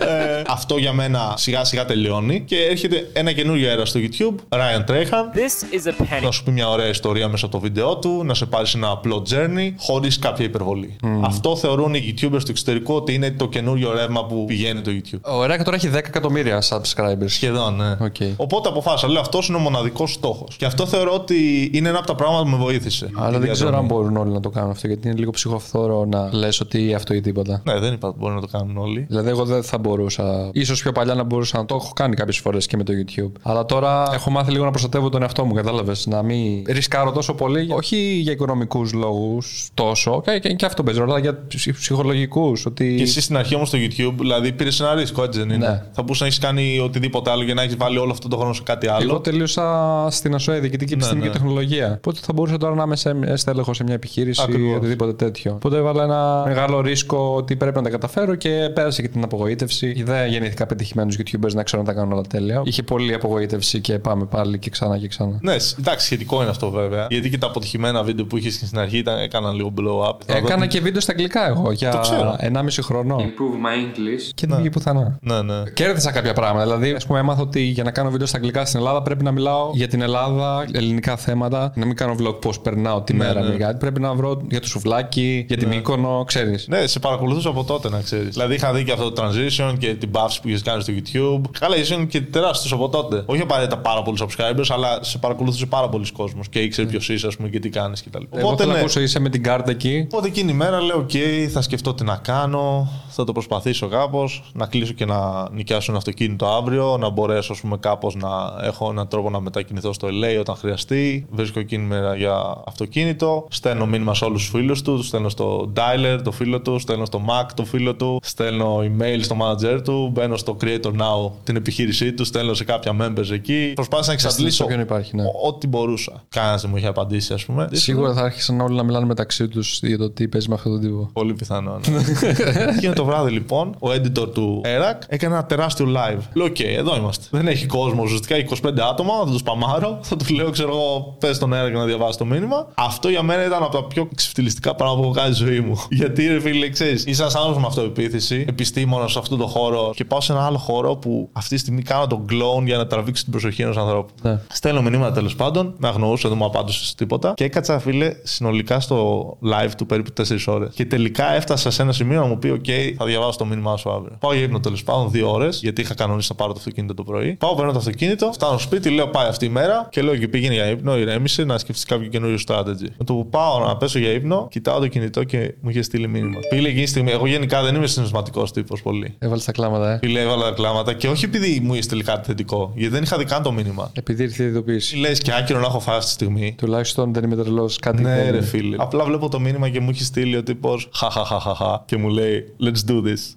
Ε, 0.00 0.42
αυτό 0.46 0.76
για 0.76 0.92
μένα 0.92 1.34
σιγά 1.36 1.64
σιγά 1.64 1.84
τελειώνει 1.84 2.40
και 2.40 2.56
έρχεται 2.56 3.10
ένα 3.12 3.32
καινούριο 3.32 3.68
αέρα 3.68 3.84
στο 3.84 4.00
YouTube. 4.02 4.34
Ryan 4.58 4.90
Trahan. 4.90 5.36
This 5.36 5.76
is 5.76 5.88
a 5.88 6.02
penny. 6.02 6.22
Να 6.22 6.30
σου 6.30 6.44
πει 6.44 6.50
μια 6.50 6.68
ωραία 6.68 6.86
ιστορία 6.86 7.28
μέσα 7.28 7.46
από 7.46 7.54
το 7.54 7.60
βίντεο 7.60 7.96
του, 7.96 8.22
να 8.24 8.34
σε 8.34 8.46
πάρει 8.46 8.66
σε 8.66 8.76
ένα 8.76 8.90
απλό 8.90 9.26
journey 9.30 9.72
χωρίς 9.78 10.18
κάποια 10.18 10.44
υπερβολή. 10.44 10.96
Αυτό 11.24 11.56
θεωρούν 11.56 11.94
οι 11.94 12.14
YouTubers 12.14 12.40
του 12.44 12.50
εξωτερικού 12.50 12.94
ότι 12.94 13.14
είναι 13.14 13.30
το 13.30 13.48
καινούριο 13.48 13.92
ρεύμα 13.92 14.26
που 14.26 14.44
πηγαίνει 14.44 14.80
το 14.80 14.90
YouTube. 14.94 15.20
Ο 15.20 15.44
Airrack 15.46 15.64
τώρα 15.64 15.76
έχει 15.76 15.90
10 15.92 15.94
εκατομμύρια 15.94 16.62
subscribers. 16.68 17.26
Σχεδόν, 17.26 17.76
ναι. 17.76 17.90
Οκ. 18.06 18.16
Οπότε 18.36 18.68
αποφάσισα, 18.68 19.08
λέω 19.08 19.20
αυτός 19.20 19.48
είναι 19.48 19.56
ο 19.56 19.60
μοναδικός 19.60 20.12
στόχος. 20.12 20.56
Και 20.56 20.64
αυτό 20.64 20.86
θεωρώ 20.86 21.12
ότι 21.12 21.70
είναι 21.72 21.88
ένα 21.88 21.98
από 21.98 22.06
τα 22.06 22.14
πράγματα 22.14 22.42
που 22.42 22.48
με 22.48 22.56
βοήθησε. 22.56 23.10
Αλλά 23.16 23.38
Τη 23.38 23.49
δεν 23.50 23.58
ξέρω 23.58 23.70
διαδρομή. 23.70 23.94
αν 23.94 24.02
μπορούν 24.02 24.16
όλοι 24.16 24.32
να 24.32 24.40
το 24.40 24.50
κάνουν 24.50 24.70
αυτό 24.70 24.86
γιατί 24.86 25.08
είναι 25.08 25.16
λίγο 25.18 25.30
ψυχοφθόρο 25.30 26.04
να 26.04 26.34
λες 26.34 26.60
ότι 26.60 26.94
αυτό 26.94 27.14
ή 27.14 27.20
τίποτα. 27.20 27.62
Ναι, 27.64 27.78
δεν 27.78 27.92
είπα 27.92 28.08
ότι 28.08 28.18
μπορούν 28.18 28.34
να 28.34 28.40
το 28.40 28.46
κάνουν 28.46 28.76
όλοι. 28.76 29.04
Δηλαδή, 29.08 29.28
εγώ 29.28 29.44
δεν 29.44 29.62
θα 29.62 29.78
μπορούσα. 29.78 30.50
Ίσως 30.64 30.74
πιο 30.74 30.92
παλιά 30.92 31.14
να 31.14 31.22
μπορούσα 31.22 31.58
να 31.58 31.64
το 31.64 31.74
έχω 31.74 31.92
κάνει 31.94 32.14
κάποιες 32.14 32.38
φορές 32.38 32.66
και 32.66 32.76
με 32.76 32.82
το 32.84 32.92
YouTube. 32.92 33.32
Αλλά 33.42 33.64
τώρα 33.64 34.10
έχω 34.12 34.30
μάθει 34.30 34.50
λίγο 34.50 34.64
να 34.64 34.70
προστατεύω 34.70 35.08
τον 35.08 35.22
εαυτό 35.22 35.44
μου, 35.44 35.54
κατάλαβες; 35.54 36.06
Να 36.06 36.22
μην 36.22 36.64
ρισκάρω 36.66 37.12
τόσο 37.12 37.34
πολύ. 37.34 37.72
Όχι 37.72 37.96
για 37.96 38.32
οικονομικούς 38.32 38.92
λόγους 38.92 39.68
τόσο. 39.74 40.22
Και, 40.24 40.38
και, 40.38 40.52
και 40.52 40.66
αυτό 40.66 40.82
παίζει 40.82 40.98
ρόλο, 40.98 41.12
αλλά 41.12 41.20
για 41.20 41.46
ψυχολογικούς. 41.72 42.66
Ότι... 42.66 42.94
Και 42.96 43.02
εσύ 43.02 43.20
στην 43.20 43.36
αρχή 43.36 43.54
όμως 43.54 43.68
στο 43.68 43.78
YouTube, 43.78 44.14
δηλαδή 44.18 44.52
πήρες 44.52 44.80
ένα 44.80 44.94
ρίσκο, 44.94 45.22
έτσι 45.22 45.38
δεν 45.38 45.50
είναι. 45.50 45.68
Ναι. 45.68 45.82
Θα 45.92 46.02
μπορούσες 46.02 46.20
να 46.20 46.26
έχεις 46.26 46.38
κάνει 46.38 46.78
οτιδήποτε 46.78 47.30
άλλο 47.30 47.42
για 47.42 47.54
να 47.54 47.62
έχεις 47.62 47.76
βάλει 47.76 47.98
όλο 47.98 48.10
αυτό 48.10 48.28
το 48.28 48.36
χρόνο 48.36 48.52
σε 48.52 48.62
κάτι 48.62 48.88
άλλο. 48.88 49.10
Εγώ 49.10 49.20
τελείωσα 49.20 50.06
στην 50.10 50.34
ΑΣΟΕ, 50.34 50.58
διοικητική 50.58 50.92
επιστήμη 50.92 51.20
ναι. 51.20 51.26
και 51.26 51.32
τεχνολογία. 51.32 51.94
Οπότε 51.96 52.18
θα 52.22 52.32
μπορούσα 52.32 52.56
τώρα 52.56 52.74
να 52.74 52.82
είμαι 52.82 52.96
σε 52.96 53.10
στέλεχο 53.40 53.74
σε 53.74 53.84
μια 53.84 53.94
επιχείρηση 53.94 54.42
Ακριβώς. 54.42 54.72
ή 54.72 54.74
οτιδήποτε 54.76 55.12
τέτοιο. 55.12 55.52
Οπότε 55.52 55.76
έβαλα 55.76 56.02
ένα 56.04 56.42
μεγάλο 56.46 56.80
ρίσκο 56.80 57.34
ότι 57.36 57.56
πρέπει 57.56 57.76
να 57.76 57.82
τα 57.82 57.90
καταφέρω 57.90 58.34
και 58.34 58.70
πέρασε 58.74 59.02
και 59.02 59.08
την 59.08 59.22
απογοήτευση. 59.24 60.02
Δεν 60.06 60.26
γεννήθηκα 60.28 60.66
πετυχημένου 60.66 61.12
YouTubers 61.12 61.52
να 61.54 61.62
ξέρω 61.62 61.82
να 61.82 61.88
τα 61.88 61.94
κάνουν 61.94 62.12
όλα 62.12 62.22
τέλεια. 62.28 62.62
Είχε 62.64 62.82
πολλή 62.82 63.14
απογοήτευση 63.14 63.80
και 63.80 63.98
πάμε 63.98 64.24
πάλι 64.24 64.58
και 64.58 64.70
ξανά 64.70 64.98
και 64.98 65.08
ξανά. 65.08 65.38
Ναι, 65.40 65.58
σ- 65.58 65.78
εντάξει, 65.78 66.06
σχετικό 66.06 66.40
είναι 66.40 66.50
αυτό 66.50 66.70
βέβαια. 66.70 67.06
Γιατί 67.10 67.30
και 67.30 67.38
τα 67.38 67.46
αποτυχημένα 67.46 68.02
βίντεο 68.02 68.24
που 68.24 68.36
είχες 68.36 68.54
στην 68.54 68.78
αρχή 68.78 68.98
ήταν, 68.98 69.18
έκαναν 69.18 69.54
λίγο 69.54 69.72
blow 69.78 70.08
up. 70.10 70.16
Θα 70.26 70.36
Έκανα 70.36 70.60
δω- 70.60 70.66
και 70.66 70.80
βίντεο 70.80 71.00
στα 71.00 71.12
αγγλικά 71.12 71.46
εγώ 71.48 71.72
για 71.72 71.98
ξέρω. 72.02 72.36
1,5 72.40 72.82
χρόνο. 72.82 73.16
Improve 73.18 73.66
my 73.66 73.84
English. 73.86 74.30
Και 74.34 74.46
δεν 74.46 74.56
πήγε 74.56 74.70
πουθενά. 74.70 75.18
Ναι, 75.20 75.42
ναι. 75.42 75.62
Κέρδισα 75.74 76.10
κάποια 76.12 76.32
πράγματα. 76.32 76.64
Δηλαδή, 76.64 76.90
ας 76.92 77.06
πούμε, 77.06 77.18
έμαθα 77.18 77.42
ότι 77.42 77.60
για 77.60 77.84
να 77.84 77.90
κάνω 77.90 78.10
βίντεο 78.10 78.26
στα 78.26 78.36
αγγλικά 78.36 78.64
στην 78.64 78.78
Ελλάδα 78.78 79.02
πρέπει 79.02 79.24
να 79.24 79.30
μιλάω 79.32 79.70
για 79.74 79.88
την 79.88 80.00
Ελλάδα, 80.02 80.64
ελληνικά 80.72 81.16
θέματα. 81.16 81.72
Να 81.74 81.86
μην 81.86 81.96
κάνω 81.96 82.14
vlog 82.20 82.40
πώς 82.40 82.52
περνάω 82.62 83.00
τη 83.02 83.14
μέρα. 83.34 83.46
ναι. 83.46 83.52
με 83.52 83.56
κάτι. 83.56 83.78
Πρέπει 83.78 84.00
να 84.00 84.14
βρω 84.14 84.42
για 84.50 84.60
το 84.60 84.66
σουβλάκι, 84.66 85.44
για 85.48 85.56
την 85.56 85.68
Μύκονο, 85.68 86.24
ξέρεις. 86.26 86.68
Ναι, 86.68 86.86
σε 86.86 86.98
παρακολουθούσα 86.98 87.48
από 87.48 87.64
τότε 87.64 87.88
να 87.88 88.00
ξέρεις. 88.00 88.28
Δηλαδή 88.28 88.54
είχα 88.54 88.72
δει 88.72 88.84
και 88.84 88.92
αυτό 88.92 89.10
το 89.12 89.22
transition 89.22 89.74
και 89.78 89.94
την 89.94 90.10
παύση 90.12 90.36
που 90.42 90.48
είχες 90.48 90.62
κάνει 90.62 90.82
στο 90.82 90.92
YouTube. 90.96 91.40
Καλά, 91.58 91.76
ήσουν 91.76 92.06
και 92.06 92.20
τεράστιος 92.20 92.72
από 92.72 92.88
τότε. 92.88 93.22
Όχι 93.26 93.40
απαραίτητα 93.40 93.78
πάρα 93.78 94.02
πολλούς 94.02 94.22
subscribers, 94.22 94.66
αλλά 94.68 94.98
σε 95.02 95.18
παρακολουθούσε 95.18 95.66
πάρα 95.66 95.88
πολλοί 95.88 96.12
κόσμος 96.12 96.48
και 96.48 96.58
ήξερε 96.58 96.88
ποιος 96.88 97.08
είσαι, 97.08 97.26
ας 97.26 97.36
πούμε, 97.36 97.48
και 97.48 97.58
τι 97.58 97.68
κάνεις 97.68 98.02
κτλ. 98.02 98.22
Εγώ 98.30 98.46
Οπότε 98.46 98.56
θέλω 98.56 98.68
να 98.68 98.74
ναι. 98.74 98.80
ακούσω, 98.80 99.00
είσαι 99.00 99.20
με 99.20 99.28
την 99.28 99.42
κάρτα 99.42 99.70
εκεί. 99.70 100.06
Οπότε 100.12 100.26
εκείνη 100.26 100.50
η 100.50 100.54
μέρα 100.54 100.80
λέω: 100.80 100.98
Οκ, 100.98 101.10
θα 101.52 101.62
σκεφτώ 101.62 101.94
τι 101.94 102.04
να 102.04 102.16
κάνω, 102.16 102.88
θα 103.08 103.24
το 103.24 103.32
προσπαθήσω 103.32 103.88
κάπως, 103.88 104.42
να 104.52 104.66
κλείσω 104.66 104.92
και 104.92 105.04
να 105.04 105.48
νοικιάσω 105.50 105.86
ένα 105.88 105.98
αυτοκίνητο 105.98 106.46
αύριο, 106.46 106.96
να 107.00 107.08
μπορέσω, 107.08 107.52
ας 107.52 107.60
πούμε, 107.60 107.76
κάπως 107.76 108.14
να 108.14 108.28
έχω 108.62 108.90
έναν 108.90 109.08
τρόπο 109.08 109.30
να 109.30 109.40
μετακινηθώ 109.40 109.92
στο 109.92 110.08
LA 110.08 110.40
όταν 110.40 110.56
χρειαστεί. 110.56 111.26
Βρίσκω 111.30 111.58
εκείνη 111.58 111.84
η 111.84 111.86
μέρα 111.86 112.16
για 112.16 112.62
αυτοκίνητο. 112.66 113.19
Αυτοκίνητο, 113.20 113.46
στέλνω 113.50 113.86
μήνυμα 113.86 114.14
σε 114.14 114.24
όλους 114.24 114.40
τους 114.40 114.50
φίλους 114.50 114.82
του, 114.82 114.96
του 114.96 115.02
στέλνω 115.02 115.28
στο 115.28 115.72
dialer 115.76 116.20
το 116.24 116.30
φίλο 116.30 116.60
του, 116.60 116.78
στέλνω 116.78 117.04
στο 117.04 117.22
Mac 117.28 117.46
το 117.54 117.64
φίλο 117.64 117.94
του, 117.94 118.20
στέλνω 118.22 118.78
email 118.78 119.18
στο 119.20 119.36
manager 119.40 119.80
του, 119.84 120.10
μπαίνω 120.12 120.36
στο 120.36 120.56
Creator 120.60 120.90
Now 120.90 121.30
την 121.44 121.56
επιχείρησή 121.56 122.12
του, 122.12 122.24
στέλνω 122.24 122.54
σε 122.54 122.64
κάποια 122.64 122.96
members 123.00 123.30
εκεί. 123.30 123.72
Προσπάθησα 123.74 124.08
να 124.08 124.12
εξαντλήσω 124.12 124.64
όποιον 124.64 124.80
υπάρχει, 124.80 125.16
ναι. 125.16 125.22
ό,τι 125.46 125.66
μπορούσα. 125.66 126.24
Κανένας 126.28 126.60
δεν 126.60 126.70
μου 126.70 126.76
είχε 126.76 126.86
απαντήσει, 126.86 127.32
ας 127.32 127.44
πούμε. 127.44 127.68
Σίγουρα 127.72 128.12
θα 128.12 128.22
άρχισαν 128.22 128.60
όλοι 128.60 128.76
να 128.76 128.82
μιλάνε 128.82 129.06
μεταξύ 129.06 129.48
τους 129.48 129.80
για 129.82 129.98
το 129.98 130.10
τι 130.10 130.28
παίζει 130.28 130.48
με 130.48 130.54
αυτόν 130.54 130.72
τον 130.72 130.80
τύπο. 130.80 131.10
Πολύ 131.12 131.32
πιθανό. 131.32 131.80
Ναι. 131.88 132.00
Εκείνο 132.76 132.92
το 132.92 133.04
βράδυ 133.04 133.30
λοιπόν, 133.30 133.76
ο 133.78 133.90
editor 133.90 134.32
του 134.34 134.60
Airrack 134.64 134.98
έκανε 135.08 135.34
ένα 135.34 135.44
τεράστιο 135.44 135.86
live. 135.86 136.20
Λέω: 136.32 136.46
Οκ, 136.46 136.60
εδώ 136.60 136.96
είμαστε. 136.96 137.26
Δεν 137.30 137.46
έχει 137.46 137.66
κόσμο, 137.66 138.02
ουσιαστικά 138.02 138.36
25 138.68 138.80
άτομα, 138.90 139.12
θα 139.24 139.30
τους 139.30 139.42
σπαμάρω. 139.42 139.98
Θα 140.02 140.16
του 140.16 140.34
λέω: 140.34 140.50
Ξέρω 140.50 140.70
εγώ, 140.70 141.16
πες 141.18 141.38
τον 141.38 141.52
Airrack 141.52 141.72
να 141.72 141.84
διαβάσει 141.84 142.18
το 142.18 142.24
μήνυμα. 142.24 142.66
Αυτό 142.74 142.99
για 143.08 143.22
μένα 143.22 143.44
ήταν 143.44 143.62
από 143.62 143.72
τα 143.72 143.84
πιο 143.84 144.08
ξεφτιλιστικά 144.14 144.74
πράγματα 144.74 145.02
που 145.02 145.08
έχω 145.08 145.20
κάνει 145.20 145.34
στη 145.34 145.44
ζωή 145.44 145.60
μου. 145.60 145.84
Γιατί 146.00 146.26
ρε 146.26 146.40
φίλε, 146.40 146.68
ξέρεις, 146.68 147.04
είσαι 147.06 147.22
ένας 147.22 147.34
άνθρωπος 147.34 147.60
με 147.60 147.66
αυτοεπίθεση, 147.66 148.44
επιστήμονας 148.48 149.12
σε 149.12 149.18
αυτόν 149.18 149.38
τον 149.38 149.48
χώρο 149.48 149.92
και 149.94 150.04
πάω 150.04 150.20
σε 150.20 150.32
ένα 150.32 150.44
άλλο 150.44 150.58
χώρο 150.58 150.96
που 150.96 151.28
αυτή 151.32 151.54
τη 151.54 151.60
στιγμή 151.60 151.82
κάνω 151.82 152.06
τον 152.06 152.26
κλόουν 152.26 152.66
για 152.66 152.76
να 152.76 152.86
τραβήξει 152.86 153.22
την 153.22 153.32
προσοχή 153.32 153.62
ενός 153.62 153.76
ανθρώπου. 153.76 154.12
Ναι. 154.22 154.40
Στέλνω 154.48 154.82
μηνύματα 154.82 155.12
τέλος 155.12 155.36
πάντων, 155.36 155.74
με 155.78 155.88
αγνοούσε, 155.88 156.28
δεν 156.28 156.36
μου 156.36 156.44
απάντησε 156.44 156.94
τίποτα 156.94 157.32
και 157.34 157.44
έκατσα, 157.44 157.78
φίλε, 157.78 158.14
συνολικά 158.22 158.80
στο 158.80 159.38
live 159.44 159.70
του 159.76 159.86
περίπου 159.86 160.10
4 160.16 160.36
ώρες. 160.46 160.74
Και 160.74 160.84
τελικά 160.86 161.34
έφτασα 161.34 161.70
σε 161.70 161.82
ένα 161.82 161.92
σημείο 161.92 162.20
να 162.20 162.26
μου 162.26 162.38
πει: 162.38 162.50
Οκ, 162.50 162.64
θα 162.96 163.04
διαβάσω 163.04 163.38
το 163.38 163.44
μήνυμά 163.44 163.76
σου 163.76 163.90
αύριο. 163.90 164.16
Πάω 164.20 164.32
για 164.32 164.42
ύπνο 164.42 164.60
τέλος 164.60 164.84
πάντων 164.84 165.10
δύο 165.10 165.32
ώρες, 165.32 165.60
γιατί 165.62 165.80
είχα 165.80 165.94
κανονίσει 165.94 166.28
να 166.30 166.36
πάρω 166.36 166.52
το 166.52 166.58
αυτοκίνητο 166.58 166.94
το 166.94 167.02
πρωί. 167.02 167.34
Πάω, 167.34 167.54
παίρνω 167.54 167.72
το 167.72 167.78
αυτοκίνητο, 167.78 168.32
φτάνω 168.32 168.58
στο 168.58 168.62
σπίτι, 168.62 168.90
λέω: 168.90 169.08
Πάει 169.08 169.26
αυτή 169.26 169.44
η 169.44 169.48
μέρα 169.48 169.88
και 169.90 170.02
λέω: 170.02 170.16
Και 170.16 170.28
πήγαινε 170.28 170.54
για 170.54 170.66
ύπνο, 170.66 170.98
ηρέμησε 170.98 171.44
να 171.44 171.58
σκεφτείς 171.58 171.84
κάποιο 171.84 172.08
καινούριο 172.08 172.38
strategy. 172.46 172.89
Με 172.98 173.04
το 173.04 173.12
που 173.14 173.28
πάω 173.28 173.58
να 173.66 173.76
πέσω 173.76 173.98
για 173.98 174.10
ύπνο, 174.10 174.48
κοιτάω 174.50 174.78
το 174.80 174.86
κινητό 174.88 175.24
και 175.24 175.54
μου 175.60 175.70
είχε 175.70 175.82
στείλει 175.82 176.08
μήνυμα. 176.08 176.38
Φίλε, 176.52 176.68
εκείνη 176.68 176.84
τη 176.84 176.90
στιγμή, 176.90 177.10
εγώ 177.10 177.26
γενικά 177.26 177.62
δεν 177.62 177.74
είμαι 177.74 177.86
συναισθηματικός 177.86 178.52
τύπος 178.52 178.82
πολύ. 178.82 179.14
Έβαλες 179.18 179.44
τα 179.44 179.52
κλάματα, 179.52 179.92
ε. 179.92 179.98
Φίλε, 179.98 180.20
έβαλα 180.20 180.44
τα 180.44 180.50
κλάματα 180.50 180.92
και 180.92 181.08
όχι 181.08 181.24
επειδή 181.24 181.60
μου 181.62 181.72
είχε 181.72 181.82
στείλει 181.82 182.02
κάτι 182.02 182.26
θετικό, 182.26 182.72
γιατί 182.74 182.92
δεν 182.94 183.02
είχα 183.02 183.16
δει 183.18 183.24
καν 183.24 183.42
το 183.42 183.52
μήνυμα. 183.52 183.90
Επειδή 183.94 184.22
ήρθε 184.22 184.42
η 184.42 184.46
ειδοποίηση. 184.46 184.96
Λες 184.96 185.18
και 185.18 185.32
άκυρο 185.34 185.60
να 185.60 185.66
έχω 185.66 185.80
φάει 185.80 185.96
αυτή 185.96 186.06
τη 186.06 186.12
στιγμή. 186.12 186.54
Τουλάχιστον 186.58 187.12
δεν 187.12 187.24
είμαι 187.24 187.36
τρελός. 187.36 187.78
Κάτι 187.78 188.02
Ναι, 188.02 188.16
κάνει. 188.16 188.30
ρε 188.30 188.42
φίλε. 188.42 188.76
Απλά 188.78 189.04
βλέπω 189.04 189.28
το 189.28 189.40
μήνυμα 189.40 189.68
και 189.68 189.80
μου 189.80 189.90
έχει 189.90 190.04
στείλει 190.04 190.36
ο 190.36 190.42
τύπος 190.42 190.88
Χαχαχαχαχα 190.94 191.82
και 191.86 191.96
μου 191.96 192.08
λέει 192.08 192.44
Let's 192.62 192.90
do 192.90 192.94
this. 192.94 193.34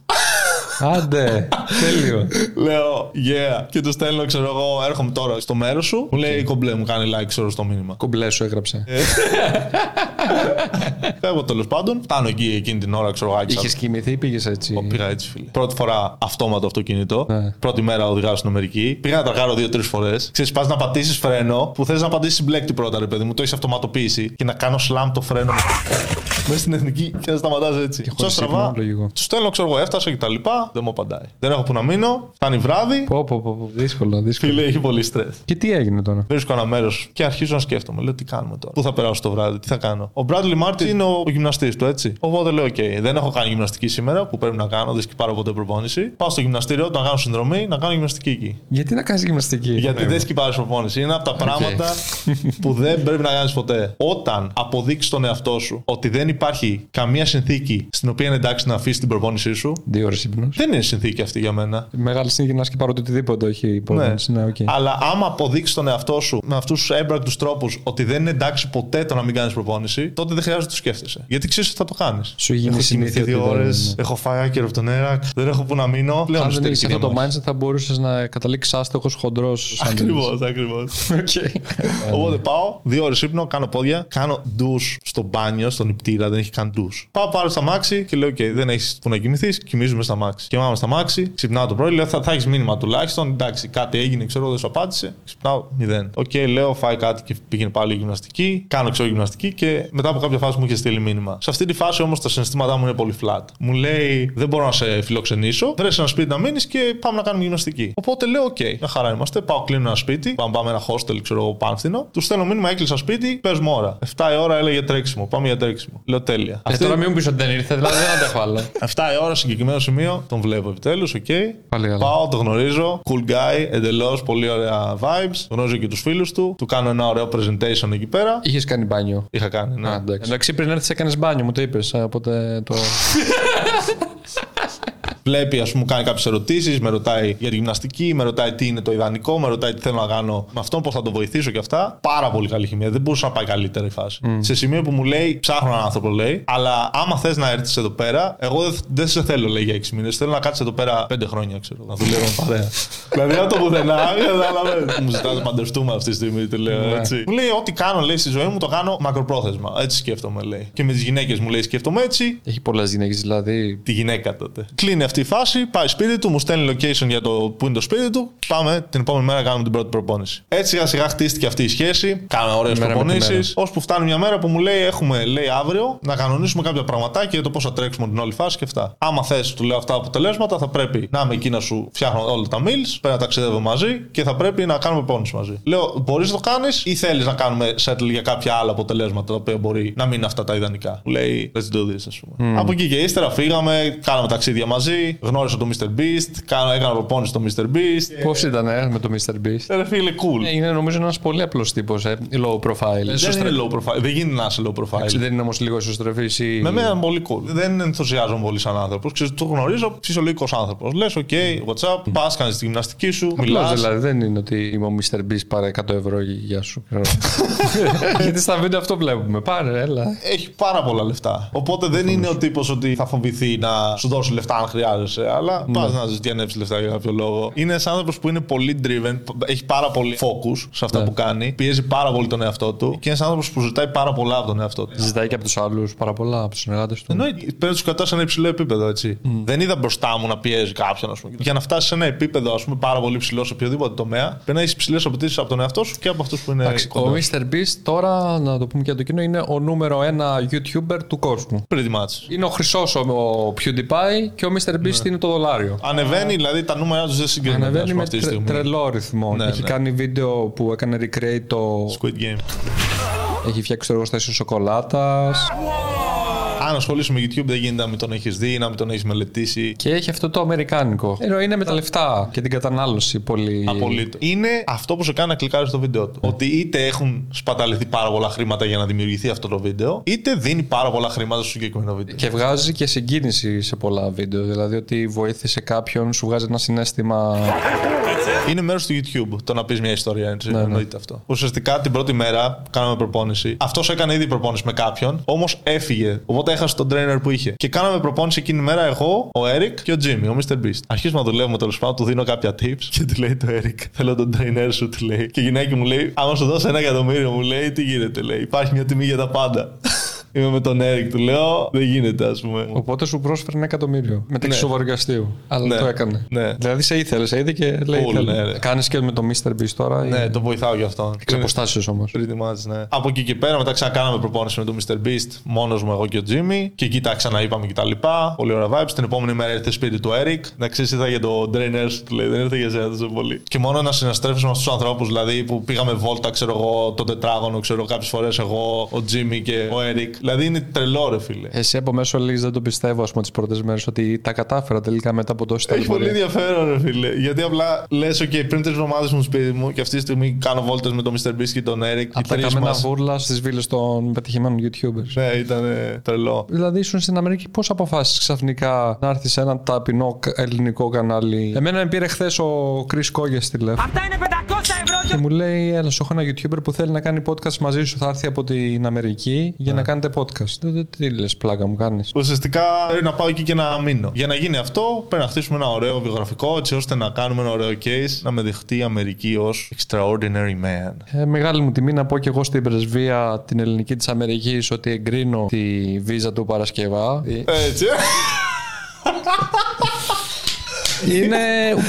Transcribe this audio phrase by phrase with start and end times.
[0.80, 1.48] Άντε,
[1.82, 2.28] τέλειο.
[2.56, 3.66] Λέω Yeah.
[3.70, 6.08] Και του στέλνω, ξέρω εγώ, έρχομαι τώρα στο μέρος σου.
[6.12, 7.94] Μου λέει κομπλέ, μου κάνει like, ξέρω στο μήνυμα.
[7.98, 8.84] Κομπλέ σου έγραψε.
[11.22, 12.00] Φεύγω τέλος πάντων.
[12.04, 13.40] Φτάνω εκεί εκείνη την ώρα, ξέρω εγώ.
[13.40, 15.46] άκουσα- Είχες κοιμηθεί ή πήγες έτσι; Πήγα έτσι, φίλε.
[15.52, 17.26] Πρώτη φορά αυτόματο αυτοκίνητο.
[17.30, 17.52] Ναι.
[17.60, 18.98] Πρώτη μέρα οδηγάω στην Αμερική.
[19.02, 20.30] Πήγα να τραγάρω δύο-τρεις φορές.
[20.34, 23.34] Ξέρεις, πας να πατήσεις φρένο που θες να πατήσεις μπλέκτη πρώτα, ρε παιδί μου.
[23.34, 25.54] Το έχεις αυτοματοποιήσει και να κάνω σλάμ το φρένο
[26.48, 28.04] μέσα στην εθνική και να σταματάς έτσι.
[28.10, 28.68] χωρίς Τσο στραβά.
[28.70, 29.10] ύπνο, λογικό.
[29.14, 30.70] Τους στέλνω, ξέρω εγώ, έφτασα και τα λοιπά.
[30.74, 31.26] Δεν μου απαντάει.
[31.40, 32.30] Δεν έχω που να μείνω.
[32.34, 33.04] Φτάνει βράδυ.
[33.04, 33.70] Πω, πω, πω, πω.
[33.74, 34.52] Δύσκολο, δύσκολο.
[34.52, 35.36] Φίλε, έχει πολύ στρες.
[35.46, 38.02] Και τι έγινε τώρα; Βρίσκω ένα μέρος και αρχίζω να σκέφτομαι.
[38.02, 40.88] Λέω τι κάνουμε τώρα; Πού θα περάσω το βράδυ, τι θα κάνω; Ο Bradley Martyn
[40.88, 42.14] είναι ο γυμναστής του, έτσι.
[42.20, 45.52] Οπότε λέω: Οκ, δεν έχω κάνει γυμναστική σήμερα που πρέπει να κάνω, δεν σκιπάρω ποτέ
[45.52, 46.02] προπόνηση.
[46.02, 48.58] Πάω στο γυμναστήριο, να κάνω συνδρομή, να κάνω γυμναστική εκεί.
[48.68, 51.02] Γιατί να κάνεις γυμναστική; Γιατί δεν σκιπάρει προπόνηση.
[51.02, 51.86] Είναι από τα πράγματα
[52.62, 53.94] που δεν πρέπει να κάνεις ποτέ.
[53.98, 58.74] Όταν αποδείξεις τον εαυτό σου ότι δεν υπάρχει καμία συνθήκη στην οποία είναι εντάξει να
[58.74, 60.56] αφήσεις την προπόνησή σου, Δύο ώρες ύπνος.
[60.58, 61.88] δεν είναι συνθήκη αυτή για μένα.
[61.92, 64.32] Μεγάλη συνήθεια να σκιπάρω το οτιδήποτε, όχι υπόθεση.
[64.32, 64.56] Ναι, οκ.
[64.66, 68.70] Αλλά άμα αποδείξεις τον εαυτό σου με αυτούς τους έμπρακτους τρόπους ότι δεν είναι εντάξει
[68.70, 71.26] ποτέ το να μην κάνεις προπόνηση, τότε δεν χρειάζεται να το σκέφτεσαι.
[71.28, 72.34] Γιατί ξέρεις ότι θα το κάνεις.
[72.38, 75.24] Σου γίνει Έχω συνήθεια κοιμηθεί δύο ότι δεν- ώρες, έχω φάει άκυρο από τον Ίρακ,
[75.36, 76.24] δεν έχω που να μείνω.
[76.26, 77.38] Πλέον Αν δεν εσωτερική έχεις αυτό το διαμάχη.
[77.38, 79.82] mindset, θα μπορούσες να καταλήξεις άστοχος χοντρός.
[79.90, 81.10] Ακριβώς, ακριβώς.
[82.14, 86.50] Οπότε πάω, δύο ώρες ύπνο, κάνω πόδια, κάνω ντους στο μπάνιο, στον νιπτήρα, δεν έχει
[86.50, 87.08] καν ντους.
[87.12, 90.48] Πάω πάρω στο ταξί και λέω: Οκ, δεν έχεις που να κοιμηθείς, κοιμήσου στο ταξί.
[90.48, 93.30] Κοιμάμαι στο ταξί, ξυπνάω το πρωί, λέω: Θα, θα έχεις μήνυμα τουλάχιστον.
[93.30, 95.16] Εντάξει, κάτι έγινε, ξέρω, δεν σου απάντησε.
[95.26, 96.12] Ξυπνάω, μηδέν.
[96.16, 98.66] Οκ, λέω: Φάει κάτι και πήγαινε πάλι γυμναστική.
[98.68, 101.38] Κάνω ξέρω γυμναστική και μετά από κάποια φάση μου είχε στείλει μήνυμα.
[101.42, 103.46] Σε αυτή τη φάση όμως τα συναισθήματά μου είναι πολύ flat.
[103.60, 107.24] Μου λέει: Δεν μπορώ να σε φιλοξενήσω, βρες ένα σπίτι να μείνεις και πάμε να
[107.24, 107.92] κάνουμε γυμναστική.
[107.96, 109.42] Οπότε λέω: Οκ, μια χαρά είμαστε.
[109.42, 112.08] Πάω, κλείνω ένα σπίτι, πάμε, πάμε ένα hostel, ξέρω εγώ, πάμφθηνο.
[112.12, 113.98] Τους στέλνω μήνυμα, έκλεισα σπίτι, πες μου ώρα.
[114.16, 116.02] 7 η ώρα έλεγε τρέξιμο, πάμε για τρέξιμο.
[116.14, 116.54] Λέω τέλεια.
[116.54, 118.60] Ε, Αυτή- τώρα μην μου πεις ότι δεν ήρθε, δηλαδή δεν αντέχω άλλο.
[118.80, 118.86] 7
[119.20, 121.26] η ώρα συγκεκριμένο σημείο, τον βλέπω επιτέλους, οκ.
[121.70, 121.98] Πάλι καλά.
[121.98, 123.02] Πάω, τον γνωρίζω.
[123.10, 125.46] Cool guy, εντελώς, πολύ ωραία vibes.
[125.50, 126.56] Γνωρίζω και τους φίλους του.
[126.58, 128.40] Του κάνω ένα ωραίο presentation εκεί πέρα.
[128.44, 129.26] Είχες κάνει μπάνιο.
[129.32, 129.90] Είχα κάνει, ναι.
[129.90, 130.22] Α, εντάξει.
[130.30, 131.94] Εντάξει, πριν έρθεις έκανες μπάνιο, μου το είπες.
[131.94, 132.76] Οπότε το.
[135.24, 138.68] Βλέπει, ας πούμε, μου κάνει κάποιες ερωτήσεις, με ρωτάει για τη γυμναστική, με ρωτάει τι
[138.68, 141.52] είναι το ιδανικό, με ρωτάει τι θέλω να κάνω με αυτόν, πώς θα τον βοηθήσω
[141.52, 141.98] και αυτά.
[142.02, 142.90] Πάρα πολύ καλή χημία.
[142.90, 144.20] Δεν μπορούσε να πάει καλύτερα η φάση.
[144.40, 147.90] Σε σημείο που μου λέει, ψάχνω έναν άνθρωπο, λέει, αλλά άμα θες να έρθεις εδώ
[147.90, 150.18] πέρα, εγώ δεν, δεν σε θέλω, λέει, για 6 μήνες.
[150.18, 152.70] Θέλω να κάτσεις εδώ πέρα 5 χρόνια, ξέρω, να δουλεύουμε παρέα.
[153.14, 155.02] δηλαδή από το πουθενά, κατάλαβε.
[155.02, 157.24] μου ζητάς να παντρευτούμε αυτή τη στιγμή, του λέω έτσι.
[157.28, 159.74] Μου λέει, Ό,τι κάνω, λέει, στη ζωή μου το κάνω μακροπρόθεσμα.
[159.80, 160.70] Έτσι σκέφτομαι, λέει.
[160.74, 163.80] Και με τις γυναίκες μου λέει, σκέφτομαι έτσι, Έχει πολλές γυναίκες, δηλαδή.
[163.84, 164.66] τη γυναίκα τότε.
[164.76, 167.82] Κλείνει αυτή η φάση, πάει σπίτι του, μου στέλνει location για το που είναι το
[167.82, 168.32] σπίτι του.
[168.48, 170.44] Πάμε την επόμενη μέρα να κάνουμε την πρώτη προπόνηση.
[170.48, 172.26] Έτσι σιγά σιγά χτίστηκε αυτή η σχέση.
[172.28, 173.30] Κάναμε ωραίες Μέρα με τη προπονήσεις.
[173.30, 173.68] μέρα.
[173.68, 177.42] Ώσπου φτάνει μια μέρα που μου λέει: Έχουμε λέει αύριο να κανονίσουμε κάποια πραγματάκια για
[177.42, 178.96] το πώς θα τρέξουμε την όλη φάση και αυτά.
[178.98, 182.32] Άμα θες, του λέω αυτά τα αποτελέσματα, θα πρέπει να είμαι εκεί να σου φτιάχνω
[182.32, 185.60] όλα τα meals, πρέπει να ταξιδεύω μαζί και θα πρέπει να κάνουμε προπόνηση μαζί.
[185.64, 189.34] Λέω: Μπορείς να το κάνεις ή θέλεις να κάνουμε settle για κάποια άλλα αποτελέσματα τα
[189.34, 191.02] οποία μπορεί να μην είναι αυτά τα ιδανικά.
[191.04, 192.60] Μου λέει: Let's do this, ας πούμε.
[192.60, 195.84] Από εκεί και ύστερα φύγαμε, κάναμε ταξίδια μαζί, γνώρισα τον Mr.
[195.84, 197.76] Beast, κάνα, έκανα προπόνηση στο Mr.
[197.76, 198.24] Beast.
[198.24, 199.34] Πώς ήταν ε, με το Mr.
[199.48, 200.46] Beast; Ε, Ρε φίλε, cool.
[200.46, 202.06] Ε, Είναι νομίζω ένας πολύ απλός τύπος.
[202.06, 203.06] Ε, low profile.
[203.32, 204.02] Δεν είναι low profile.
[204.02, 205.16] Δεν γίνεται να είσαι low profile.
[205.18, 206.62] Δεν είναι όμως λίγο ισοστροφή ή.
[206.62, 207.42] Με μένα είναι πολύ cool.
[207.44, 209.12] Δεν ενθουσιάζομαι πολύ σαν άνθρωπος.
[209.12, 210.94] Ξέρεις, το γνωρίζω, φυσιολογικό άνθρωπος.
[210.94, 211.34] Λες, OK,
[211.66, 213.74] what's up, πας, κάνεις τη γυμναστική γυμναστική σου, Απλώς μιλάς.
[213.74, 215.18] δηλαδή δεν είναι ότι είμαι ο Mr.
[215.18, 216.84] Beast πάρε 100 ευρώ γεια σου.
[218.22, 219.42] Γιατί στα βίντεο αυτό βλέπουμε.
[219.42, 220.04] Πάρε, έλα.
[220.32, 221.50] Έχει πάρα πολλά λεφτά.
[221.54, 225.64] Οπότε δεν είναι ο τύπος ότι θα φοβηθεί να σου δώσει λεφτά αν χρειάζεσαι, αλλά
[225.68, 225.74] Ναι.
[225.74, 227.52] πας να ζητιανεύσει λεφτά για κάποιο λόγο.
[227.54, 231.06] Είναι ένα άνθρωπος που είναι πολύ driven, έχει πάρα πολύ focus σε αυτά Ναι.
[231.06, 234.14] που κάνει, πιέζει πάρα πολύ τον εαυτό του και είναι ένα άνθρωπος που ζητάει πάρα
[234.14, 234.94] πολλά από τον εαυτό του.
[234.96, 237.12] Ζητάει και από τους άλλους πάρα πολλά, από τους συνεργάτες του.
[237.12, 237.38] Εννοείται.
[237.40, 239.18] Πρέπει να τους κρατά σε ένα υψηλό επίπεδο, έτσι.
[239.44, 241.36] Δεν είδα μπροστά μου να πιέζει κάποιον, ας πούμε.
[241.40, 244.54] Για να φτάσεις σε ένα επίπεδο, ας πούμε, πάρα πολύ ψηλό σε οποιοδήποτε τομέα, πρέπει
[244.54, 246.64] να έχεις υψηλές απαιτήσεις από τον εαυτό σου και από αυτούς που είναι.
[246.64, 247.20] Εντάξει, ο κοντά.
[247.32, 247.40] Mr.
[247.40, 251.20] Beast τώρα, να το πούμε και για το κοινό, είναι ο νούμερο ένα YouTuber του
[251.20, 251.66] κόσμου.
[251.76, 252.30] Pretty much.
[252.32, 254.74] Είναι ο χρυσός ο PewDiePie και ο Mr.
[254.86, 255.80] Beast είναι το δολάριο.
[255.82, 258.52] Ανεβαίνει, δηλαδή τα νούμερα τους δεν συγκρίνονται ας Ανεβαίνει πούμε, με αυτή τη τρε- στιγμή.
[258.62, 259.36] τρελό ρυθμό.
[259.36, 259.68] Ναι, Έχει ναι.
[259.70, 261.86] κάνει βίντεο που έκανε recreate το.
[262.00, 262.38] Squid Game.
[263.48, 265.34] Έχει φτιάξει το εργοστάσιο σοκολάτα.
[266.68, 269.04] Αν ασχολείσαι με YouTube, δεν γίνεται να μην τον έχεις δει, να μην τον έχεις
[269.04, 269.74] μελετήσει.
[269.78, 271.18] Και έχει αυτό το αμερικάνικο.
[271.20, 273.66] Ενώ είναι με τα λεφτά και την κατανάλωση πολύ.
[273.70, 274.22] Απολύτως.
[274.24, 276.20] Είναι αυτό που σε κάνει να κλικάρεις στο βίντεο του.
[276.24, 280.64] Ότι είτε έχουν σπαταληθεί πάρα πολλά χρήματα για να δημιουργηθεί αυτό το βίντεο, είτε δίνει
[280.64, 282.16] πάρα πολλά χρήματα στο συγκεκριμένο βίντεο.
[282.16, 284.44] Και βγάζει και συγκίνηση σε πολλά βίντεο.
[284.44, 287.40] Δηλαδή ότι βοήθησε κάποιον, σου βγάζει ένα συνέστημα.
[288.50, 290.52] Είναι μέρος του YouTube το να πεις μια ιστορία, έτσι.
[290.52, 290.64] Ναι, ναι.
[290.64, 291.24] Εννοείται αυτό.
[291.26, 296.20] Ουσιαστικά την πρώτη μέρα που κάναμε προπόνηση, αυτός έκανε ήδη προπόνηση με κάποιον, όμως έφυγε.
[296.26, 297.54] Οπότε έχασε τον trainer που είχε.
[297.58, 300.66] Και κάναμε προπόνηση εκείνη τη μέρα εγώ, ο Eric και ο Jimmy, ο Mr.
[300.66, 300.80] Beast.
[300.88, 304.16] Αρχίζουμε να δουλεύουμε τέλος πάντων, του δίνω κάποια tips και του λέει το Eric, θέλω
[304.16, 305.32] τον trainer σου, του λέει.
[305.32, 308.42] Και η γυναίκα μου λέει, άμα σου δώσω ένα εκατομμύριο, μου λέει, τι γίνεται, λέει.
[308.42, 309.80] Υπάρχει μια τιμή για τα πάντα.
[310.36, 312.68] Είμαι με τον Eric, του λέω, δεν γίνεται, ας πούμε.
[312.72, 314.24] Οπότε σου πρόσφερε ένα εκατομμύριο.
[314.28, 314.56] Μεταξύ Ναι.
[314.56, 315.34] σοβαρικαστίου.
[315.48, 315.76] Αλλά Ναι.
[315.78, 316.26] το έκανε.
[316.30, 316.54] Ναι.
[316.54, 318.06] Δηλαδή σε ήθελε, σε είδε και λέει.
[318.10, 318.52] Full, ναι, ναι.
[318.60, 319.50] Κάνεις και με το Mr.
[319.50, 320.04] Beast τώρα.
[320.04, 321.14] Ναι, το βοηθάω γι' αυτό.
[321.22, 322.12] Εξ αποστάσεως όμως.
[322.18, 322.86] Pretty much, ναι.
[322.90, 325.08] Από εκεί και πέρα, μετά ξανακάναμε προπόνηση με τον Mr.
[325.08, 326.70] Beast, μόνος μου, εγώ και ο Jimmy.
[326.76, 328.34] Και εκεί τα ξαναείπαμε και τα λοιπά.
[328.38, 328.92] Πολύ ωραία vibes.
[328.96, 330.40] Την επόμενη μέρα ήρθε σπίτι του Eric.
[330.58, 333.42] Να ξέρεις, ήρθα για το trainers, του λέει, δεν ήρθε για σένα τόσο πολύ.
[333.44, 337.04] Και μόνο να συναστρέφει με αυτούς τους ανθρώπους, δηλαδή που πήγαμε βόλτα, ξέρω εγώ, το
[337.04, 340.10] τετράγωνο, ξέρω κάποιες φορές εγώ, ο Jimmy και ο Eric.
[340.24, 341.48] Δηλαδή είναι τρελό, ρε φίλε.
[341.52, 344.82] Εσύ από μέσω λίγη δεν το πιστεύω, ας πούμε, τις πρώτες μέρες ότι τα κατάφερα
[344.82, 346.24] τελικά μετά από τόση Έχει πολύ ταλαιπωρία.
[346.26, 347.14] ενδιαφέρον, ρε φίλε.
[347.14, 350.62] Γιατί απλά λες, OK, πριν τρεις εβδομάδες μου σπίτι μου και αυτή τη στιγμή κάνω
[350.62, 351.30] βόλτες με τον Mr.
[351.30, 352.08] Beast και τον Eric.
[352.14, 355.14] Από τα Οι τρεις καμένα μας- βούρλα στις βίλες των πετυχημένων YouTubers.
[355.14, 355.64] Ναι, ήταν
[356.02, 356.46] τρελό.
[356.50, 361.54] Δηλαδή, ήσουν στην Αμερική, πώς αποφάσισες ξαφνικά να έρθεις σε ένα ταπεινό κα- ελληνικό κανάλι;
[361.56, 364.53] Εμένα με πήρε χθες ο Chris Κόγε τηλέφωνο Αυτά είναι 500
[364.84, 367.84] ευρώ και μου λέει: Έλα, σου έχω ένα YouTuber που θέλει να κάνει podcast μαζί
[367.84, 367.98] σου.
[367.98, 370.58] Θα έρθει από την Αμερική για να κάνετε podcast.
[370.62, 372.12] Δεν δεν- τι λες, πλάκα μου κάνεις.
[372.16, 374.12] Ουσιαστικά πρέπει να πάω εκεί και να μείνω.
[374.14, 377.52] Για να γίνει αυτό, πρέπει να χτίσουμε ένα ωραίο βιογραφικό έτσι ώστε να κάνουμε ένα
[377.52, 380.94] ωραίο case να με δεχτεί η Αμερική ως extraordinary man.
[381.22, 384.92] Ε, μεγάλη μου τιμή να πω και εγώ στην πρεσβεία την ελληνική της Αμερικής ότι
[384.92, 387.24] εγκρίνω τη βίζα του Παρασκευά.
[387.68, 387.86] Έτσι.
[391.12, 391.38] Είναι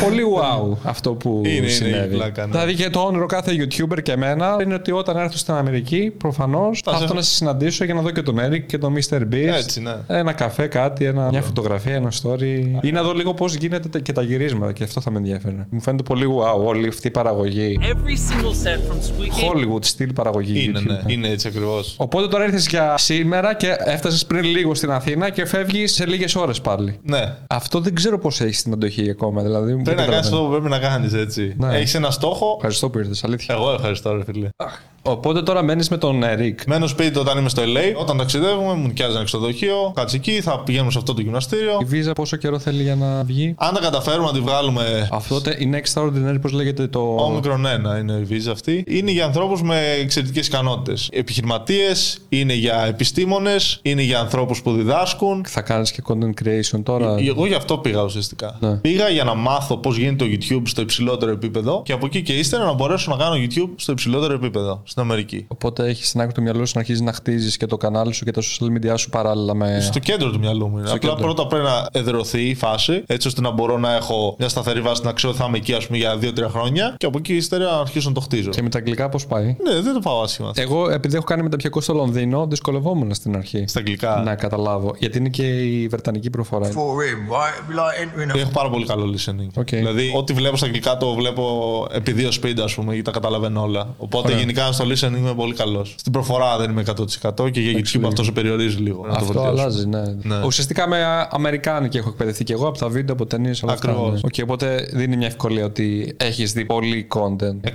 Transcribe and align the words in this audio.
πολύ 0.05 0.23
wow 0.37 0.77
αυτό 0.83 1.13
που 1.15 1.43
Είναι, 1.45 1.55
είναι, 1.57 1.69
συνέβη. 1.69 2.15
η 2.15 2.17
πλάκα, 2.17 2.47
ναι. 2.47 2.51
Δηλαδή 2.53 2.75
και 2.75 2.91
το 2.91 3.01
όνειρο 3.01 3.27
κάθε 3.27 3.53
YouTuber 3.53 4.03
και 4.03 4.13
εμένα 4.13 4.57
είναι 4.63 4.75
ότι 4.75 4.93
όταν 4.93 5.17
έρθω 5.17 5.37
στην 5.37 5.55
Αμερική, 5.55 6.13
προφανώς 6.19 6.81
θα 6.85 6.97
σε- 6.97 7.03
έρθω 7.03 7.15
να 7.15 7.23
σε 7.23 7.31
συναντήσω 7.35 7.85
για 7.85 7.95
να 7.95 8.01
δω 8.01 8.11
και 8.11 8.23
τον 8.23 8.39
Eric 8.41 8.61
και 8.67 8.79
τον 8.79 8.95
Mr. 8.95 9.17
Beast. 9.21 9.55
Έτσι, 9.57 9.81
ναι. 9.81 9.95
Ένα 10.07 10.33
καφέ, 10.33 10.67
κάτι, 10.67 11.05
ένα, 11.05 11.29
μια 11.29 11.43
φωτογραφία, 11.43 11.95
ένα 11.95 12.13
story. 12.23 12.79
Ή 12.83 12.93
να 12.93 13.03
δω 13.03 13.13
λίγο 13.13 13.35
πώς 13.35 13.55
γίνεται 13.55 13.89
τα- 13.89 13.99
και 13.99 14.13
τα 14.13 14.23
γυρίσματα 14.23 14.73
και 14.73 14.85
αυτό 14.85 15.01
θα 15.01 15.11
με 15.11 15.19
ενδιαφέρει. 15.19 15.65
Μου 15.71 15.81
φαίνεται 15.81 16.03
πολύ 16.03 16.27
wow 16.39 16.65
όλη 16.67 16.89
αυτή 16.89 17.07
η 17.07 17.11
παραγωγή. 17.11 17.79
Every 17.83 17.87
single 18.33 18.67
set 18.67 18.79
from 18.91 18.97
Squeaky. 18.97 19.51
Hollywood 19.55 19.85
στυλ 19.85 20.13
παραγωγή. 20.13 20.65
Είναι, 20.65 20.79
YouTube. 20.81 20.87
ναι. 21.07 21.13
Είναι 21.13 21.29
έτσι 21.29 21.49
ακριβώς. 21.49 21.95
Οπότε 21.99 22.29
τώρα 22.29 22.45
ήρθες 22.45 22.67
για 22.69 22.95
σήμερα 22.99 23.55
και 23.55 23.77
έφτασες 23.85 24.27
πριν 24.27 24.45
λίγο 24.45 24.75
στην 24.75 24.91
Αθήνα 24.91 25.31
και 25.31 25.45
φεύγεις 25.47 25.93
σε 25.95 26.07
λίγες 26.07 26.35
ώρες 26.35 26.61
πάλι. 26.61 26.99
Ναι. 27.03 27.35
Αυτό 27.47 27.81
δεν 27.81 27.95
ξέρω 27.95 28.19
πώς 28.19 28.41
έχει 28.41 28.63
την 28.63 28.73
αντοχή 28.73 29.04
ακόμα. 29.11 29.43
Δηλαδή, 29.43 29.73
δεν 29.73 29.83
Πρέπει 29.83 30.01
να 30.01 30.07
κάνεις 30.07 30.21
καταλαβαίνω. 30.29 30.37
αυτό 30.37 30.57
που 30.57 30.63
πρέπει 30.63 30.83
να 30.83 30.89
κάνεις, 30.89 31.13
έτσι. 31.13 31.55
Ναι. 31.59 31.77
Έχεις 31.77 31.95
ένα 31.95 32.11
στόχο. 32.11 32.53
Ευχαριστώ 32.57 32.91
που 32.91 32.99
ήρθες, 32.99 33.25
αλήθεια. 33.25 33.55
Εγώ 33.55 33.71
ευχαριστώ, 33.73 34.17
ρε 34.17 34.25
φίλε. 34.25 34.49
Οπότε 35.07 35.43
τώρα 35.43 35.63
μένεις 35.63 35.89
με 35.89 35.97
τον 35.97 36.23
Ερικ. 36.23 36.61
Μένω 36.67 36.87
σπίτι 36.87 37.19
όταν 37.19 37.39
είμαι 37.39 37.49
στο 37.49 37.63
LA. 37.63 38.01
Όταν 38.01 38.17
ταξιδεύουμε, 38.19 38.75
μου 38.75 38.87
νοικιάζει 38.87 39.15
ένα 39.15 39.25
ξενοδοχείο. 39.25 39.93
Κάτσε 39.95 40.17
εκεί, 40.17 40.41
θα 40.41 40.59
πηγαίνουμε 40.61 40.91
σε 40.91 40.99
αυτό 40.99 41.15
το 41.15 41.21
γυμναστήριο. 41.21 41.79
Η 41.81 41.85
βίζα 41.85 42.13
πόσο 42.13 42.37
καιρό 42.37 42.59
θέλει 42.59 42.83
για 42.83 42.95
να 42.95 43.25
βγει; 43.25 43.55
Αν 43.59 43.75
τα 43.75 43.81
καταφέρουμε 43.81 44.27
να 44.27 44.33
τη 44.33 44.41
βγάλουμε. 44.41 45.09
Αυτό 45.13 45.41
τε- 45.41 45.61
είναι 45.61 45.81
extraordinary, 45.85 46.37
πώς 46.41 46.53
λέγεται 46.53 46.87
το. 46.87 47.01
Όμικρον 47.19 47.67
1 47.67 47.99
είναι 48.01 48.13
η 48.13 48.23
βίζα 48.25 48.51
αυτή. 48.53 48.85
Είναι 48.87 49.11
για 49.11 49.25
ανθρώπους 49.25 49.63
με 49.63 49.81
εξαιρετικές 50.01 50.47
ικανότητες. 50.47 51.09
Επιχειρηματίες, 51.13 52.19
είναι 52.29 52.55
για 52.55 52.85
επιστήμονες, 52.87 53.79
είναι 53.83 54.03
για 54.03 54.21
ανθρώπους 54.21 54.63
που 54.63 54.73
διδάσκουν. 54.73 55.45
Θα 55.49 55.61
κάνεις 55.61 55.91
και 55.93 56.03
content 56.09 56.43
creation 56.45 56.81
τώρα; 56.83 57.17
Εγώ 57.29 57.47
γι' 57.47 57.55
αυτό 57.55 57.79
πήγα 57.79 58.03
ουσιαστικά. 58.03 58.57
Ναι. 58.61 58.75
Πήγα 58.75 59.09
για 59.09 59.25
να 59.25 59.35
μάθω 59.35 59.77
πώς 59.77 59.97
γίνεται 59.97 60.25
το 60.25 60.31
YouTube 60.31 60.63
στο 60.65 60.81
υψηλότερο 60.81 61.31
επίπεδο 61.31 61.83
και 61.85 61.93
από 61.93 62.07
εκεί 62.07 62.23
και 62.23 62.33
ύστερα 62.33 62.65
να 62.65 62.73
μπορέσω 62.73 63.11
να 63.11 63.17
κάνω 63.17 63.35
YouTube 63.35 63.71
στο 63.77 63.93
υψηλότερο 63.93 64.33
επίπεδο 64.35 64.83
στην 64.95 65.07
Αμερική. 65.07 65.45
Οπότε 65.49 65.87
έχεις 65.87 66.09
στην 66.09 66.21
άκρη 66.21 66.33
του 66.33 66.43
μυαλού 66.43 66.67
σου 66.67 66.73
να 66.75 66.81
αρχίζεις 66.81 67.03
να 67.03 67.13
χτίζεις 67.13 67.57
και 67.57 67.67
το 67.67 67.77
κανάλι 67.77 68.13
σου 68.13 68.25
και 68.25 68.31
τα 68.31 68.41
social 68.43 68.67
media 68.67 68.95
σου 68.97 69.11
παράλληλα 69.11 69.55
με. 69.55 69.81
Στο 69.81 69.99
κέντρο 69.99 70.31
του 70.31 70.39
μυαλού 70.39 70.69
μου 70.69 70.79
είναι. 70.79 70.91
Απλά 70.91 70.99
κέντρο. 71.11 71.25
πρώτα 71.25 71.47
πρέπει 71.47 71.65
να 71.65 71.87
εδραιωθεί 71.93 72.49
η 72.49 72.55
φάση, 72.55 73.03
έτσι 73.07 73.29
ώστε 73.29 73.41
να 73.41 73.51
μπορώ 73.51 73.79
να 73.79 73.95
έχω 73.95 74.37
μια 74.39 74.49
σταθερή 74.49 74.81
βάση 74.81 75.03
να 75.05 75.13
ξέρω 75.13 75.33
ότι 75.33 75.41
θα 75.41 75.47
είμαι 75.49 75.57
εκεί 75.57 75.73
ας 75.75 75.87
πούμε, 75.87 75.99
για 75.99 76.19
2-3 76.21 76.49
χρόνια 76.49 76.95
και 76.99 77.07
από 77.07 77.19
εκεί 77.19 77.35
ύστερα 77.35 77.65
να 77.65 77.79
αρχίσω 77.79 78.09
να 78.09 78.15
το 78.15 78.21
χτίζω. 78.21 78.51
Και 78.51 78.63
με 78.63 78.69
τα 78.69 78.79
αγγλικά 78.79 79.09
πώς 79.09 79.27
πάει; 79.27 79.45
Ναι, 79.45 79.81
δεν 79.81 79.95
το 79.95 80.01
πάω 80.01 80.23
άσχημα. 80.23 80.51
Εγώ, 80.55 80.91
επειδή 80.91 81.17
έχω 81.17 81.25
κάνει 81.25 81.43
μεταπτυχιακό 81.43 81.81
στο 81.81 81.95
Λονδίνο, 81.95 82.47
δυσκολευόμουν 82.47 83.15
στην 83.15 83.37
αρχή. 83.37 83.65
Στα 83.69 83.79
αγγλικά. 83.79 84.23
Να 84.25 84.35
καταλάβω. 84.35 84.95
Γιατί 84.99 85.19
είναι 85.19 85.29
και 85.29 85.47
η 85.47 85.89
βρετανική 85.89 86.31
προφορά. 86.31 86.69
for 86.69 86.73
him, 86.73 87.33
right? 87.33 87.55
It'd 87.59 87.71
be 87.71 87.75
like 87.75 88.03
entering 88.03 88.37
a 88.37 88.39
Έχω 88.39 88.51
πάρα 88.51 88.71
πολύ 88.71 88.87
καλό 88.87 89.15
listening. 89.17 89.49
Οκ. 89.55 89.69
Δηλαδή, 89.69 90.13
ό,τι 90.17 90.33
βλέπω 90.33 90.57
στα 90.57 90.67
αγγλικά 90.67 90.97
το 90.97 91.15
βλέπω 91.15 91.87
επειδή 91.91 92.25
ο 92.25 92.31
σπίτι, 92.31 92.61
ας 92.61 92.75
πούμε, 92.75 92.95
ή 92.95 93.03
τα 93.03 93.11
καταλαβαίνω 93.11 93.63
όλα. 93.63 93.95
Οπότε 93.99 94.27
Ωραία. 94.27 94.39
γενικά 94.39 94.73
στο 94.73 94.84
στο 94.85 95.09
listening 95.09 95.17
είμαι 95.17 95.35
πολύ 95.35 95.55
καλός. 95.55 95.95
Στην 95.99 96.13
προφορά 96.13 96.59
δεν 96.59 96.71
είμαι 96.71 96.83
100% 97.37 97.51
και 97.51 97.61
για 97.61 97.73
YouTube 97.81 98.05
αυτό 98.07 98.25
σε 98.25 98.33
περιορίζει 98.33 98.77
λίγο. 98.77 99.03
να 99.07 99.09
το 99.09 99.15
Αυτό 99.15 99.33
βελτιώσω. 99.33 99.49
αλλάζει, 99.63 99.87
ναι. 99.87 100.03
Ναι. 100.23 100.45
Ουσιαστικά 100.45 100.89
με 100.89 101.27
Αμερικάνικη 101.31 101.97
έχω 101.97 102.09
εκπαιδευτεί 102.09 102.45
και 102.45 102.53
εγώ 102.53 102.69
από 102.69 102.79
τα 102.79 102.89
βίντεο, 102.89 103.15
από 103.15 103.27
ταινίες, 103.27 103.63
όλα 103.63 103.73
αυτά. 103.73 103.91
Ακριβώς. 103.91 104.13
Ναι. 104.13 104.21
Οκ, 104.25 104.35
οπότε 104.43 104.89
δίνει 104.93 105.17
μια 105.17 105.27
ευκολία 105.27 105.65
ότι 105.65 106.15
έχεις 106.17 106.53
δει 106.53 106.65
πολύ 106.65 107.07
content. 107.15 107.69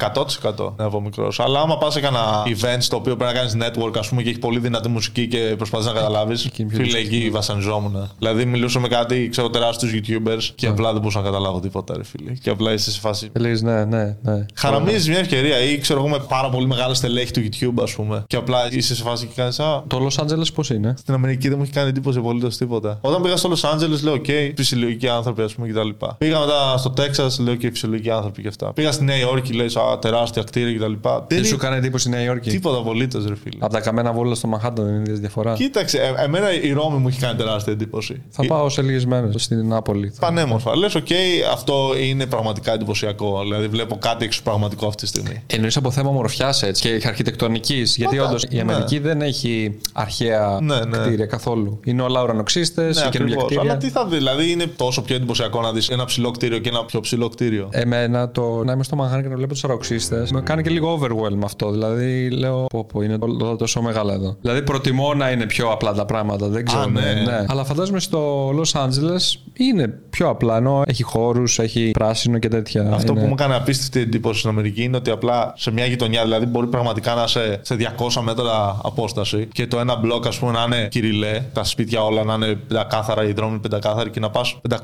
100% 0.56 0.74
ναι, 0.78 0.86
από 0.86 1.02
μικρός. 1.02 1.40
Αλλά 1.40 1.60
άμα 1.60 1.78
πας 1.78 1.94
σε 1.94 2.00
κανένα 2.00 2.44
event 2.46 2.78
στο 2.80 2.96
οποίο 2.96 3.16
πρέπει 3.16 3.34
να 3.34 3.40
κάνεις 3.40 3.58
network, 3.60 3.98
ας 3.98 4.10
πούμε, 4.10 4.22
και 4.22 4.30
έχεις 4.30 4.40
πολύ 4.42 4.60
δυνατή 4.60 4.90
μουσική 4.90 5.28
και 5.28 5.54
προσπαθείς 5.58 5.86
να 5.86 5.94
καταλάβεις. 5.94 6.46
Εκεί 6.46 6.62
είναι 6.62 6.72
πιο 6.72 6.84
Φίλε, 6.86 6.98
εκεί 6.98 7.30
βασανιζόμουν. 7.30 8.10
Δηλαδή, 8.20 8.46
μιλούσα 8.46 8.80
με 8.80 8.88
κάτι, 8.88 9.28
ξέρω, 9.32 9.50
τεράστιους 9.50 9.92
YouTubers 9.94 10.44
και 10.56 10.68
απλά 10.68 10.92
δεν 10.92 10.98
μπορούσα 11.02 11.20
να 11.20 11.26
καταλάβω 11.26 11.60
τίποτα, 11.60 11.94
ρε 11.98 12.04
φίλε. 12.04 12.32
Και 12.32 12.50
απλά 12.50 12.74
είσαι 12.74 12.92
σε 12.92 13.00
φάση. 13.00 13.30
Και 13.34 13.40
λες, 13.40 13.62
ναι, 13.62 13.86
ναι, 13.86 14.16
ναι. 14.22 14.46
Χαραμίζεις 14.54 15.08
μια 15.10 15.20
ευκαιρία 15.20 15.60
ή 15.64 15.78
ξέρω 15.78 16.00
εγώ 16.00 16.10
με 16.10 16.20
πάρα 16.28 16.50
πολύ 16.50 16.68
μεγάλα 16.68 16.94
στελέχη 17.00 17.32
του 17.32 17.42
YouTube, 17.44 17.84
ας 17.84 17.94
πούμε. 17.96 18.24
Και 18.28 18.36
απλά 18.36 18.58
είσαι 18.74 18.96
σε 18.96 19.04
φάση 19.04 19.26
και 19.26 19.34
κάνεις. 19.36 19.60
Α, 19.60 19.84
Το 19.88 20.08
Los 20.08 20.24
Angeles 20.24 20.54
πώς 20.54 20.70
είναι; 20.70 20.94
στην 20.98 21.14
Αμερική 21.14 21.48
δεν 21.48 21.58
μου 21.58 21.64
έχει 21.64 21.72
κάνει 21.72 21.90
εντύπωση 21.90 22.18
απολύτως 22.18 22.58
τίποτα. 22.58 22.98
Όταν 23.02 23.22
πήγα 23.22 23.36
στο 23.38 23.52
Los 23.56 23.74
Angeles, 23.74 24.02
λέω: 24.04 24.14
OK, 24.14 24.52
φυσιολογικοί 24.56 25.08
άνθρωποι, 25.08 25.42
ας 25.42 25.54
πούμε 25.56 25.68
κτλ. 25.68 25.90
Πήγα 26.18 26.40
μετά 26.40 26.78
στο 26.78 26.94
Texas, 26.98 27.40
λέω: 27.40 27.54
OK, 27.54 27.60
φυσιολογικοί 27.72 28.10
άνθρωποι 28.10 28.42
και 28.42 28.48
αυτά. 28.48 28.74
Πήγα 28.74 28.92
στη 28.92 29.04
Νέα 29.04 29.18
Υόρκη, 29.18 29.54
λέει: 29.54 29.68
Α, 29.68 30.00
τεράστια 30.00 30.44
κτίρια 30.44 30.78
κτλ. 30.78 30.86
Δεν 31.02 31.24
Δεν 31.28 31.44
σου 31.46 31.54
είναι 31.54 31.64
έκανε 31.64 31.76
εντύπωση 31.76 32.08
η 32.08 32.12
Νέα 32.12 32.22
Υόρκη; 32.24 32.50
τίποτα 32.50 32.78
απολύτως, 32.78 33.26
ρε 33.28 33.36
φίλε. 33.36 33.58
Από 33.60 33.74
τα 33.74 33.80
καμένα 33.80 34.12
βόλα 34.14 34.36
στο 34.36 34.48
Μαχάντα 34.48 34.84
δεν 34.84 34.94
είναι 34.96 35.14
διαφορά; 35.14 35.54
Κοίταξε, 35.54 35.98
ε, 35.98 36.24
εμένα 36.24 36.54
η 36.62 36.72
Ρώμη 36.72 36.98
μου 36.98 37.08
έχει 37.08 37.20
κάνει 37.20 37.38
τεράστια 37.38 37.74
εντύπωση. 37.74 38.22
Θα 38.30 38.44
Ε, 38.44 38.48
πάω 38.48 38.70
σε 38.70 38.82
λίγες 38.82 39.06
μέρες 39.06 39.44
στην 39.44 39.68
Νάπολη. 39.68 40.14
Πανέμορφα. 40.20 40.76
Λες, 40.76 40.96
OK, 40.98 41.12
αυτό 41.52 41.92
είναι 42.00 42.26
πραγματικά 42.26 42.74
εντυπωσιακό. 42.74 43.40
Δηλαδή, 43.42 43.68
βλέπω 43.68 43.96
κάτι 43.98 44.26
εξωπραγματικό 44.26 44.88
αυτή 44.88 45.02
τη 45.02 45.08
στιγμή. 45.08 45.44
Εννοείς 45.48 45.78
από 45.78 45.92
θέμα 45.92 46.12
μορφιά 46.12 46.54
έτσι 46.62 46.79
και 46.80 47.02
αρχιτεκτονική. 47.06 47.82
Γιατί 47.86 48.16
Πάντα, 48.16 48.30
όντως 48.30 48.44
η 48.44 48.56
ναι. 48.56 48.62
Αμερική 48.62 49.00
δεν 49.00 49.22
έχει 49.22 49.78
αρχαία 49.94 50.60
Ναι, 50.62 50.76
ναι. 50.76 50.98
κτίρια 50.98 51.26
καθόλου. 51.26 51.80
Είναι 51.84 52.02
όλα 52.02 52.24
ουρανοξύστε, 52.24 52.82
Ναι, 52.84 52.90
ή 52.90 52.94
καινούργια 52.94 53.18
ακριβώς. 53.20 53.44
κτίρια. 53.44 53.62
Αλλά 53.62 53.78
τι 53.78 53.90
θα 53.90 54.06
δει, 54.06 54.16
δηλαδή 54.16 54.52
είναι 54.52 54.66
τόσο 54.76 55.02
πιο 55.02 55.16
εντυπωσιακό 55.16 55.62
να 55.62 55.72
δεις 55.72 55.90
ένα 55.90 56.06
ψηλό 56.06 56.32
κτίριο 56.32 56.58
και 56.58 56.70
ένα 56.70 56.86
πιο 56.86 57.00
ψηλό 57.00 57.30
κτίριο. 57.30 57.70
Εμένα 57.72 58.30
το 58.32 58.64
να 58.64 58.72
είμαι 58.72 58.84
στο 58.84 58.96
Μαχάνι 58.96 59.22
και 59.22 59.30
να 59.30 59.36
βλέπω 59.36 59.54
τους 59.54 59.64
αεροξύστε 59.64 60.28
με 60.32 60.42
κάνει 60.42 60.64
και 60.64 60.70
λίγο 60.70 61.00
overwhelm 61.00 61.44
αυτό. 61.44 61.72
Δηλαδή 61.72 62.30
λέω, 62.30 62.66
πω, 62.70 62.86
πω, 62.86 63.02
είναι 63.02 63.18
όλα 63.20 63.56
τόσο 63.56 63.82
μεγάλα 63.82 64.14
εδώ. 64.14 64.36
Δηλαδή 64.42 64.62
προτιμώ 64.62 65.14
να 65.14 65.32
είναι 65.32 65.46
πιο 65.46 65.70
απλά 65.72 65.94
τα 65.94 66.06
πράγματα. 66.06 66.48
Δεν 66.48 66.66
ξέρω. 66.66 66.82
Α, 66.82 66.88
ναι. 66.88 67.46
Αλλά 67.48 67.64
φαντάζομαι 67.64 68.00
στο 68.00 68.50
Los 68.50 68.82
Angeles 68.82 69.40
είναι 69.54 69.88
πιο 70.10 70.30
απλά. 70.30 70.58
Ενώ 70.58 70.82
έχει 70.86 71.04
χώρους, 71.04 71.60
έχει 71.60 71.92
πράσινο 71.92 72.38
και 72.38 72.48
τέτοια. 72.48 72.90
Αυτό 72.94 73.12
είναι... 73.12 73.22
που 73.22 73.28
μου 73.28 73.34
έκανε 73.38 73.56
απίστευτη 73.56 74.00
εντύπωση 74.00 74.40
στην 74.40 74.50
Αμερική 74.50 74.84
είναι 74.84 74.98
ότι 74.98 75.10
απλά 75.10 75.54
σε 75.58 75.72
μια 75.72 75.86
γειτονιά, 75.86 76.24
δηλαδή 76.24 76.46
μπορεί 76.46 76.68
πραγματικά 76.70 77.14
να 77.16 77.24
είσαι 77.24 77.60
σε 77.62 77.76
200 78.16 78.22
μέτρα 78.22 78.80
απόσταση 78.84 79.48
και 79.54 79.68
το 79.68 79.80
ένα 79.80 79.96
μπλοκ, 79.96 80.28
ας 80.28 80.40
πούμε, 80.40 80.52
να 80.52 80.64
είναι 80.64 80.88
κυριλέ, 80.88 81.44
τα 81.54 81.64
σπίτια 81.64 82.04
όλα 82.04 82.24
να 82.24 82.34
είναι 82.34 82.56
πεντακάθαρα, 82.68 83.24
οι 83.24 83.32
δρόμοι 83.34 83.60
πεντακάθαροι 83.60 84.10
και 84.10 84.20
να 84.20 84.30
πας 84.30 84.58
500 84.70 84.78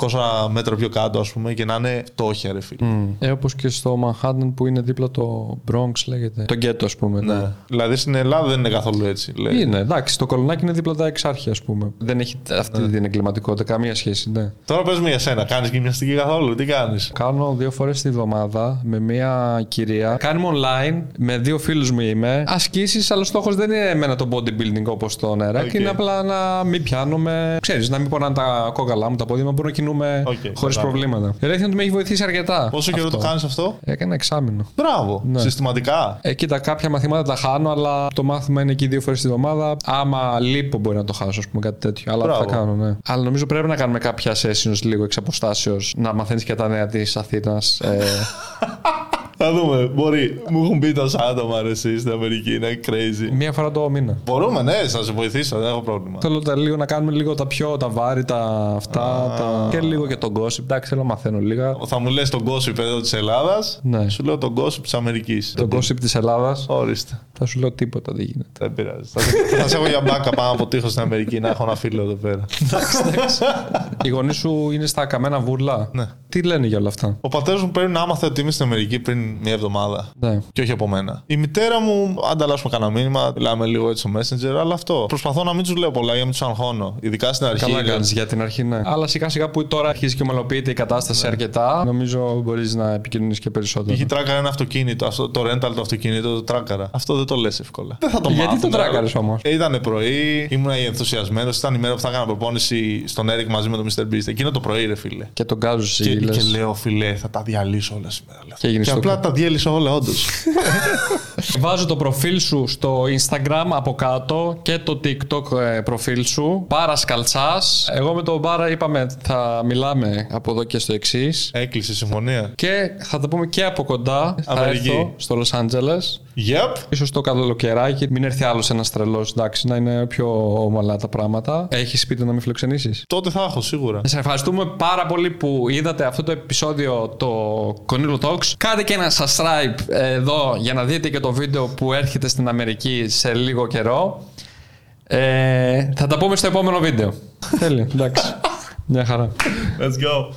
μέτρα 0.52 0.76
πιο 0.76 0.89
κάτω, 0.89 1.19
ας 1.19 1.32
πούμε, 1.32 1.54
και 1.54 1.65
να 1.65 1.76
είναι 1.76 2.04
φτώχεια, 2.08 2.54
ρε 2.54 2.62
φίλε. 2.62 2.88
Ε, 3.19 3.32
Όπως 3.32 3.56
και 3.56 3.69
στο 3.69 3.98
Manhattan 4.21 4.52
που 4.56 4.67
είναι 4.67 4.82
δίπλα 4.82 5.12
το 5.12 5.58
Bronx 5.71 5.91
λέγεται. 6.06 6.43
Το 6.48 6.54
γκέτο, 6.54 6.86
ας 6.86 6.95
πούμε. 6.95 7.19
Ναι. 7.21 7.52
Δηλαδή 7.67 7.95
στην 7.95 8.15
Ελλάδα 8.15 8.48
δεν 8.48 8.60
είναι 8.60 8.69
καθόλου 8.69 9.06
έτσι. 9.06 9.34
Λέει. 9.38 9.62
Είναι, 9.62 9.78
εντάξει, 9.78 10.17
το 10.17 10.26
Κολωνάκι 10.25 10.63
είναι 10.63 10.71
δίπλα 10.71 10.95
τα 10.95 11.06
Εξάρχεια, 11.08 11.51
ας 11.52 11.62
πούμε. 11.62 11.91
Δεν 11.98 12.19
έχει 12.19 12.36
αυτή 12.60 12.82
Ναι. 12.82 12.88
την 12.88 13.06
εγκληματικότητα, 13.06 13.74
καμία 13.74 13.95
σχέση, 13.95 14.32
ναι. 14.32 14.52
Τώρα 14.65 14.82
πες 14.82 15.00
μου 15.00 15.08
για 15.08 15.19
σένα, 15.19 15.43
κάνεις 15.43 15.69
γυμναστική 15.69 16.15
καθόλου, 16.15 16.56
τι 16.56 16.65
κάνεις; 16.65 17.12
Κάνω 17.13 17.54
δύο 17.58 17.71
φορές 17.71 18.02
τη 18.02 18.10
βδομάδα 18.10 18.80
με 18.84 19.00
μία 19.00 19.63
κυρία. 19.67 20.15
Κάνουμε 20.19 20.48
online, 20.58 21.02
με 21.17 21.38
δύο 21.38 21.58
φίλους 21.58 21.74
μου 21.91 21.99
είμαι. 21.99 22.43
Ασκήσεις, 22.47 23.11
αλλά 23.11 23.21
ο 23.21 23.23
στόχος 23.23 23.55
δεν 23.55 23.71
είναι 23.71 23.89
εμένα 23.89 24.15
το 24.15 24.27
bodybuilding 24.31 24.83
όπως 24.85 25.15
τον 25.15 25.36
Ηρακλή. 25.36 25.67
Οκ. 25.67 25.73
Είναι 25.73 25.89
απλά 25.89 26.23
να 26.23 26.63
μην 26.63 26.83
πιάνομαι. 26.83 27.57
Ξέρεις, 27.61 27.89
να 27.89 27.97
μην 27.99 28.09
πονάνε 28.09 28.33
τα 28.35 28.69
κόκαλά 28.73 29.09
μου, 29.09 29.15
τα 29.15 29.25
πόδια 29.25 29.43
μου, 29.43 29.51
μπορώ 29.51 29.67
να 29.67 29.73
κινούμαι 29.73 30.23
Οκ, 30.25 30.33
χωρίς 30.33 30.53
κατάλαβα. 30.75 30.81
προβλήματα. 30.81 31.27
Η 31.27 31.38
αλήθεια 31.41 31.55
είναι 31.55 31.65
ότι 31.65 31.75
με 31.75 31.81
έχει 31.81 31.91
βοηθήσει 31.91 32.23
αρκετά. 32.23 32.67
Πόσο 32.71 32.91
καιρό 32.91 33.05
αυτό. 33.05 33.17
το 33.17 33.23
κάνεις 33.25 33.43
αυτό, 33.43 33.77
Έκανα 33.83 34.13
εξάμηνο. 34.13 34.65
Μπράβο, 34.75 35.23
συστηματικά. 35.35 36.17
Ε, 36.21 36.33
κοίτα, 36.33 36.59
κάποια 36.59 36.89
μαθήματα 36.89 37.21
τα 37.21 37.35
χάνω, 37.35 37.69
αλλά 37.71 38.07
το 38.13 38.23
μάθημα 38.23 38.61
είναι 38.61 38.71
εκεί 38.71 38.88
δύο 38.88 39.01
φορές 39.01 39.21
τη 39.21 39.27
βδομάδα. 39.27 39.77
Άμα 39.85 40.39
λείπω, 40.39 40.77
μπορεί 40.77 40.95
να 40.97 41.03
το 41.03 41.13
χάσω, 41.13 41.39
ας 41.39 41.47
πούμε, 41.47 41.61
κάτι 41.61 41.79
τέτοιο. 41.79 42.13
Αλλά 42.13 42.23
Μπράβο. 42.23 42.39
θα 42.39 42.45
κάνω, 42.55 42.73
ναι. 42.75 42.95
Αλλά 43.05 43.23
νομίζω 43.23 43.45
πρέπει 43.45 43.67
να 43.67 43.75
κάνουμε 43.75 43.99
κάποια 43.99 44.33
sessions 44.35 44.79
λίγο 44.83 45.03
εξ 45.03 45.17
αποστάσεως, 45.17 45.93
να 45.97 46.13
μαθαίνεις 46.13 46.43
και 46.43 46.55
τα 46.55 46.67
νέα 46.67 46.85
της 46.88 47.17
Αθήνας. 47.17 47.79
Ε, 47.79 47.97
Θα 49.38 49.54
δούμε. 49.54 49.91
Μπορεί. 49.95 50.41
Μου 50.50 50.63
έχουν 50.63 50.80
πει 50.80 50.91
τόσα 50.91 51.19
άτομα 51.30 51.62
ρε, 51.62 51.69
εσύ 51.69 52.00
στην 52.00 52.12
Αμερική. 52.12 52.54
Είναι 52.56 52.80
crazy. 52.88 53.30
μία 53.32 53.52
φορά 53.52 53.71
το 53.71 53.89
μήνα. 53.89 54.17
Μπορούμε, 54.26 54.62
ναι, 54.62 54.74
θα 54.88 55.04
σε 55.04 55.12
βοηθήσω, 55.12 55.58
δεν 55.60 55.67
έχω 55.67 55.82
πρόβλημα. 55.82 56.17
Θέλω 56.21 56.39
τα, 56.39 56.56
λίγο 56.58 56.76
να 56.76 56.86
κάνουμε 56.86 57.12
λίγο 57.12 57.34
τα 57.34 57.48
πιο 57.48 57.78
τα 57.78 57.89
βάρη, 57.89 58.26
τα 58.26 58.71
αυτά. 58.76 59.34
Τα... 59.38 59.67
Και 59.71 59.80
λίγο 59.80 60.08
και 60.08 60.15
τον 60.15 60.34
gossip. 60.39 60.60
Εντάξει, 60.60 60.89
θέλω 60.89 61.02
να 61.02 61.08
μαθαίνω 61.08 61.39
λίγα. 61.39 61.76
Θα 61.86 62.00
μου 62.00 62.10
λες 62.10 62.30
τον 62.30 62.43
gossip 62.48 62.78
εδώ 62.80 63.02
της 63.02 63.13
Ελλάδας. 63.13 63.80
Ναι. 63.84 64.10
Σου 64.10 64.24
λέω 64.24 64.38
τον 64.38 64.54
gossip 64.58 64.80
της 64.82 64.93
Αμερικής. 64.93 65.54
Το 65.58 65.67
gossip 65.71 66.00
της 66.00 66.15
Ελλάδας. 66.15 66.65
Ορίστε. 66.69 67.19
Θα 67.38 67.45
σου 67.45 67.60
λέω 67.60 67.71
τίποτα 67.71 68.13
δεν 68.15 68.26
γίνεται. 68.26 68.50
Δεν 68.60 68.74
πειράζει. 68.74 69.10
θα, 69.13 69.19
σε- 69.19 69.58
θα 69.62 69.67
σε 69.67 69.76
έχω 69.78 69.88
για 69.88 70.02
μπάκα 70.02 70.30
πάνω 70.30 70.52
από 70.52 70.67
τείχος 70.67 70.91
στην 70.91 71.04
Αμερική 71.04 71.39
να 71.39 71.50
έχω 71.50 71.63
ένα 71.63 71.76
φίλο 71.76 72.02
εδώ 72.02 72.13
πέρα. 72.13 72.45
Οι 74.04 74.10
γονείς 74.10 74.36
σου 74.36 74.71
είναι 74.71 74.86
στα 74.86 75.06
καμένα 75.06 75.39
βούρλα. 75.39 75.89
Ναι. 75.93 76.08
Τι 76.36 76.41
λένε 76.43 76.67
για 76.67 76.78
όλα 76.78 76.88
αυτά; 76.88 77.17
Ο 77.21 77.28
πατέρας 77.28 77.62
μου 77.62 77.71
πρέπει 77.71 77.91
να 77.91 78.00
άμαθε 78.02 78.26
ότι 78.26 78.41
είμαι 78.41 78.52
στην 78.52 78.65
Αμερική 78.65 79.00
πριν 79.00 79.17
μια 79.41 79.54
εβδομάδα. 79.54 80.10
Ναι. 80.19 80.39
Και 80.54 80.62
όχι 80.62 80.71
από 80.71 80.88
μένα. 80.88 81.24
Η 81.26 81.38
μητέρα 81.38 81.80
μου, 81.82 82.15
ανταλλάσσουμε 82.32 82.69
κανένα 82.71 82.91
μήνυμα, 82.91 83.34
μιλάμε 83.36 83.65
λίγο 83.65 83.89
έτσι 83.89 84.10
στο 84.10 84.19
Messenger, 84.19 84.56
αλλά 84.60 84.74
αυτό. 84.74 85.06
Προσπαθώ 85.08 85.43
να 85.43 85.54
μην 85.54 85.63
τους 85.63 85.76
λέω 85.76 85.91
πολλά 85.91 86.08
για 86.12 86.19
να 86.19 86.24
μην 86.24 86.32
τους 86.32 86.41
αγχώνω. 86.41 86.95
Ειδικά 87.00 87.34
στην 87.34 87.48
αρχή. 87.48 87.65
Καλά 87.65 87.82
λέω, 87.82 87.91
κάνεις 87.93 88.12
για 88.12 88.26
την 88.26 88.41
αρχή, 88.41 88.63
ναι. 88.63 88.82
Αλλά 88.86 89.08
σιγά 89.08 89.30
σιγά 89.30 89.50
που 89.50 89.67
τώρα 89.67 89.89
αρχίζει 89.89 90.15
και 90.15 90.21
ομαλοποιείται 90.24 90.71
η 90.71 90.74
κατάσταση 90.74 91.28
αρκετά, 91.28 91.84
νομίζω 91.86 92.41
μπορείς 92.43 92.76
να 92.76 92.93
επικοινωνήσεις 92.93 93.39
και 93.39 93.50
περισσότερο. 93.50 93.93
Είχε 93.93 94.06
τράκαρα 94.06 94.38
ένα 94.38 94.50
αυτοκίνητο, 94.50 95.06
αυτό, 95.06 95.30
το 95.30 95.41
rental 95.52 95.71
το 95.76 95.82
αυτοκίνητο, 95.82 96.34
το 96.34 96.43
τράκαρα. 96.43 96.89
Αυτό 96.91 97.15
δεν 97.15 97.26
το 97.26 97.36
λες 97.36 97.60
εύκολα. 97.60 97.98
Δεν 98.00 98.10
θα 98.10 98.21
το 98.21 98.30
Γιατί 98.30 98.45
μάθουν, 98.54 98.69
το 98.71 98.78
τράκαρες 98.78 99.15
αλλά- 99.15 99.26
όμως; 99.26 99.41
Ε, 99.43 99.54
Ήταν 99.54 99.80
πρωί, 99.82 100.48
ήμουν 100.50 100.71
ενθουσιασμένος. 100.88 101.58
Ήταν 101.58 101.74
η 101.74 101.78
μέρα 101.78 101.93
που 101.93 102.00
θα 102.00 102.10
έκανα 102.10 102.26
προπόνηση 102.26 103.04
στον 103.08 103.30
Eric 103.30 103.48
μαζί 103.50 103.69
με 103.69 103.78
τον 103.78 103.88
Mr. 103.95 104.02
Beast. 104.02 104.28
Εκείνο 104.28 104.52
το 104.52 104.60
πρωί, 104.60 104.86
ρε 104.86 104.95
φίλε. 104.95 105.28
Και 105.34 105.43
τον 105.43 105.60
κάζου 105.60 106.04
Και, 106.04 106.10
λες. 106.10 106.24
Και 106.31 106.41
λέω, 106.41 106.73
φιλέ, 106.73 107.15
θα 107.15 107.29
τα 107.29 107.41
διαλύσω 107.41 107.95
όλα 107.99 108.09
σήμερα. 108.09 108.39
λέω. 108.47 108.57
Και 108.59 108.67
έγινες 108.67 108.85
και 108.88 108.93
το 108.93 108.99
απλά 108.99 109.13
κα- 109.13 109.19
τα 109.19 109.31
διέλυσα 109.31 109.71
όλα, 109.71 109.91
όντως. 109.93 110.25
Βάζω 111.59 111.85
το 111.85 111.95
προφίλ 111.95 112.39
σου 112.39 112.67
στο 112.67 113.03
Instagram 113.03 113.65
από 113.69 113.93
κάτω 113.95 114.57
και 114.61 114.77
το 114.79 114.99
TikTok 115.03 115.57
ε, 115.59 115.81
προφίλ 115.81 116.25
σου. 116.25 116.65
Πάρα 116.67 116.93
Καλτσάς. 117.07 117.89
Εγώ 117.93 118.13
με 118.13 118.23
τον 118.23 118.39
Μπάρα 118.39 118.69
είπαμε 118.69 119.05
θα 119.21 119.61
μιλάμε 119.65 120.27
από 120.31 120.51
εδώ 120.51 120.63
και 120.63 120.77
στο 120.77 120.93
εξής. 120.93 121.49
Έκλεισε 121.53 121.91
η 121.91 121.95
συμφωνία. 121.95 122.51
Και 122.55 122.89
θα 123.03 123.19
τα 123.19 123.27
πούμε 123.27 123.45
και 123.45 123.63
από 123.63 123.83
κοντά. 123.83 124.35
Θα 124.43 124.51
Αμερική. 124.51 124.88
έρθω 124.89 125.13
στο 125.15 125.41
Los 125.41 125.59
Angeles. 125.59 126.19
Yep. 126.38 126.75
Ίσως 126.89 127.11
το 127.11 127.21
καλοκαιράκι, 127.21 128.07
μην 128.09 128.23
έρθει 128.23 128.43
άλλος 128.43 128.69
ένας 128.69 128.89
τρελός, 128.91 129.31
εντάξει, 129.31 129.67
να 129.67 129.75
είναι 129.75 130.05
πιο 130.05 130.53
ομαλά 130.63 130.95
τα 130.97 131.07
πράγματα. 131.07 131.67
Έχεις 131.71 132.01
σπίτι 132.01 132.23
να 132.25 132.33
με 132.33 132.39
φιλοξενήσεις; 132.39 133.03
Τότε 133.07 133.29
θα 133.29 133.43
έχω 133.43 133.61
σίγουρα. 133.61 134.01
Σα 134.03 134.19
ευχαριστούμε 134.19 134.65
πάρα 134.77 135.05
πολύ 135.05 135.29
που 135.29 135.65
είδατε 135.69 136.05
αυτό 136.15 136.28
το 136.28 136.39
επεισόδιο 136.39 137.15
το 137.17 137.67
Conilo 137.86 138.19
Talks. 138.19 138.54
Κάντε 138.58 138.84
και 138.84 138.93
ένα 138.93 139.12
subscribe 139.12 139.80
εδώ 139.88 140.56
για 140.58 140.73
να 140.73 140.84
δείτε 140.84 141.10
και 141.10 141.19
το 141.19 141.32
βίντεο 141.32 141.67
που 141.67 141.93
έρχεται 141.93 142.28
στην 142.28 142.47
Αμερική 142.47 143.06
σε 143.08 143.34
λίγο 143.34 143.67
καιρό. 143.67 144.23
Ε, 145.08 145.89
θα 145.95 146.08
τα 146.08 146.17
πούμε 146.17 146.36
στο 146.36 146.47
επόμενο 146.47 146.80
βίντεο. 146.80 147.13
Τέλειο, 147.60 147.88
εντάξει. 147.93 148.23
Μια 148.86 149.06
χαρά. 149.06 149.32
Let's 149.80 150.04
go. 150.04 150.34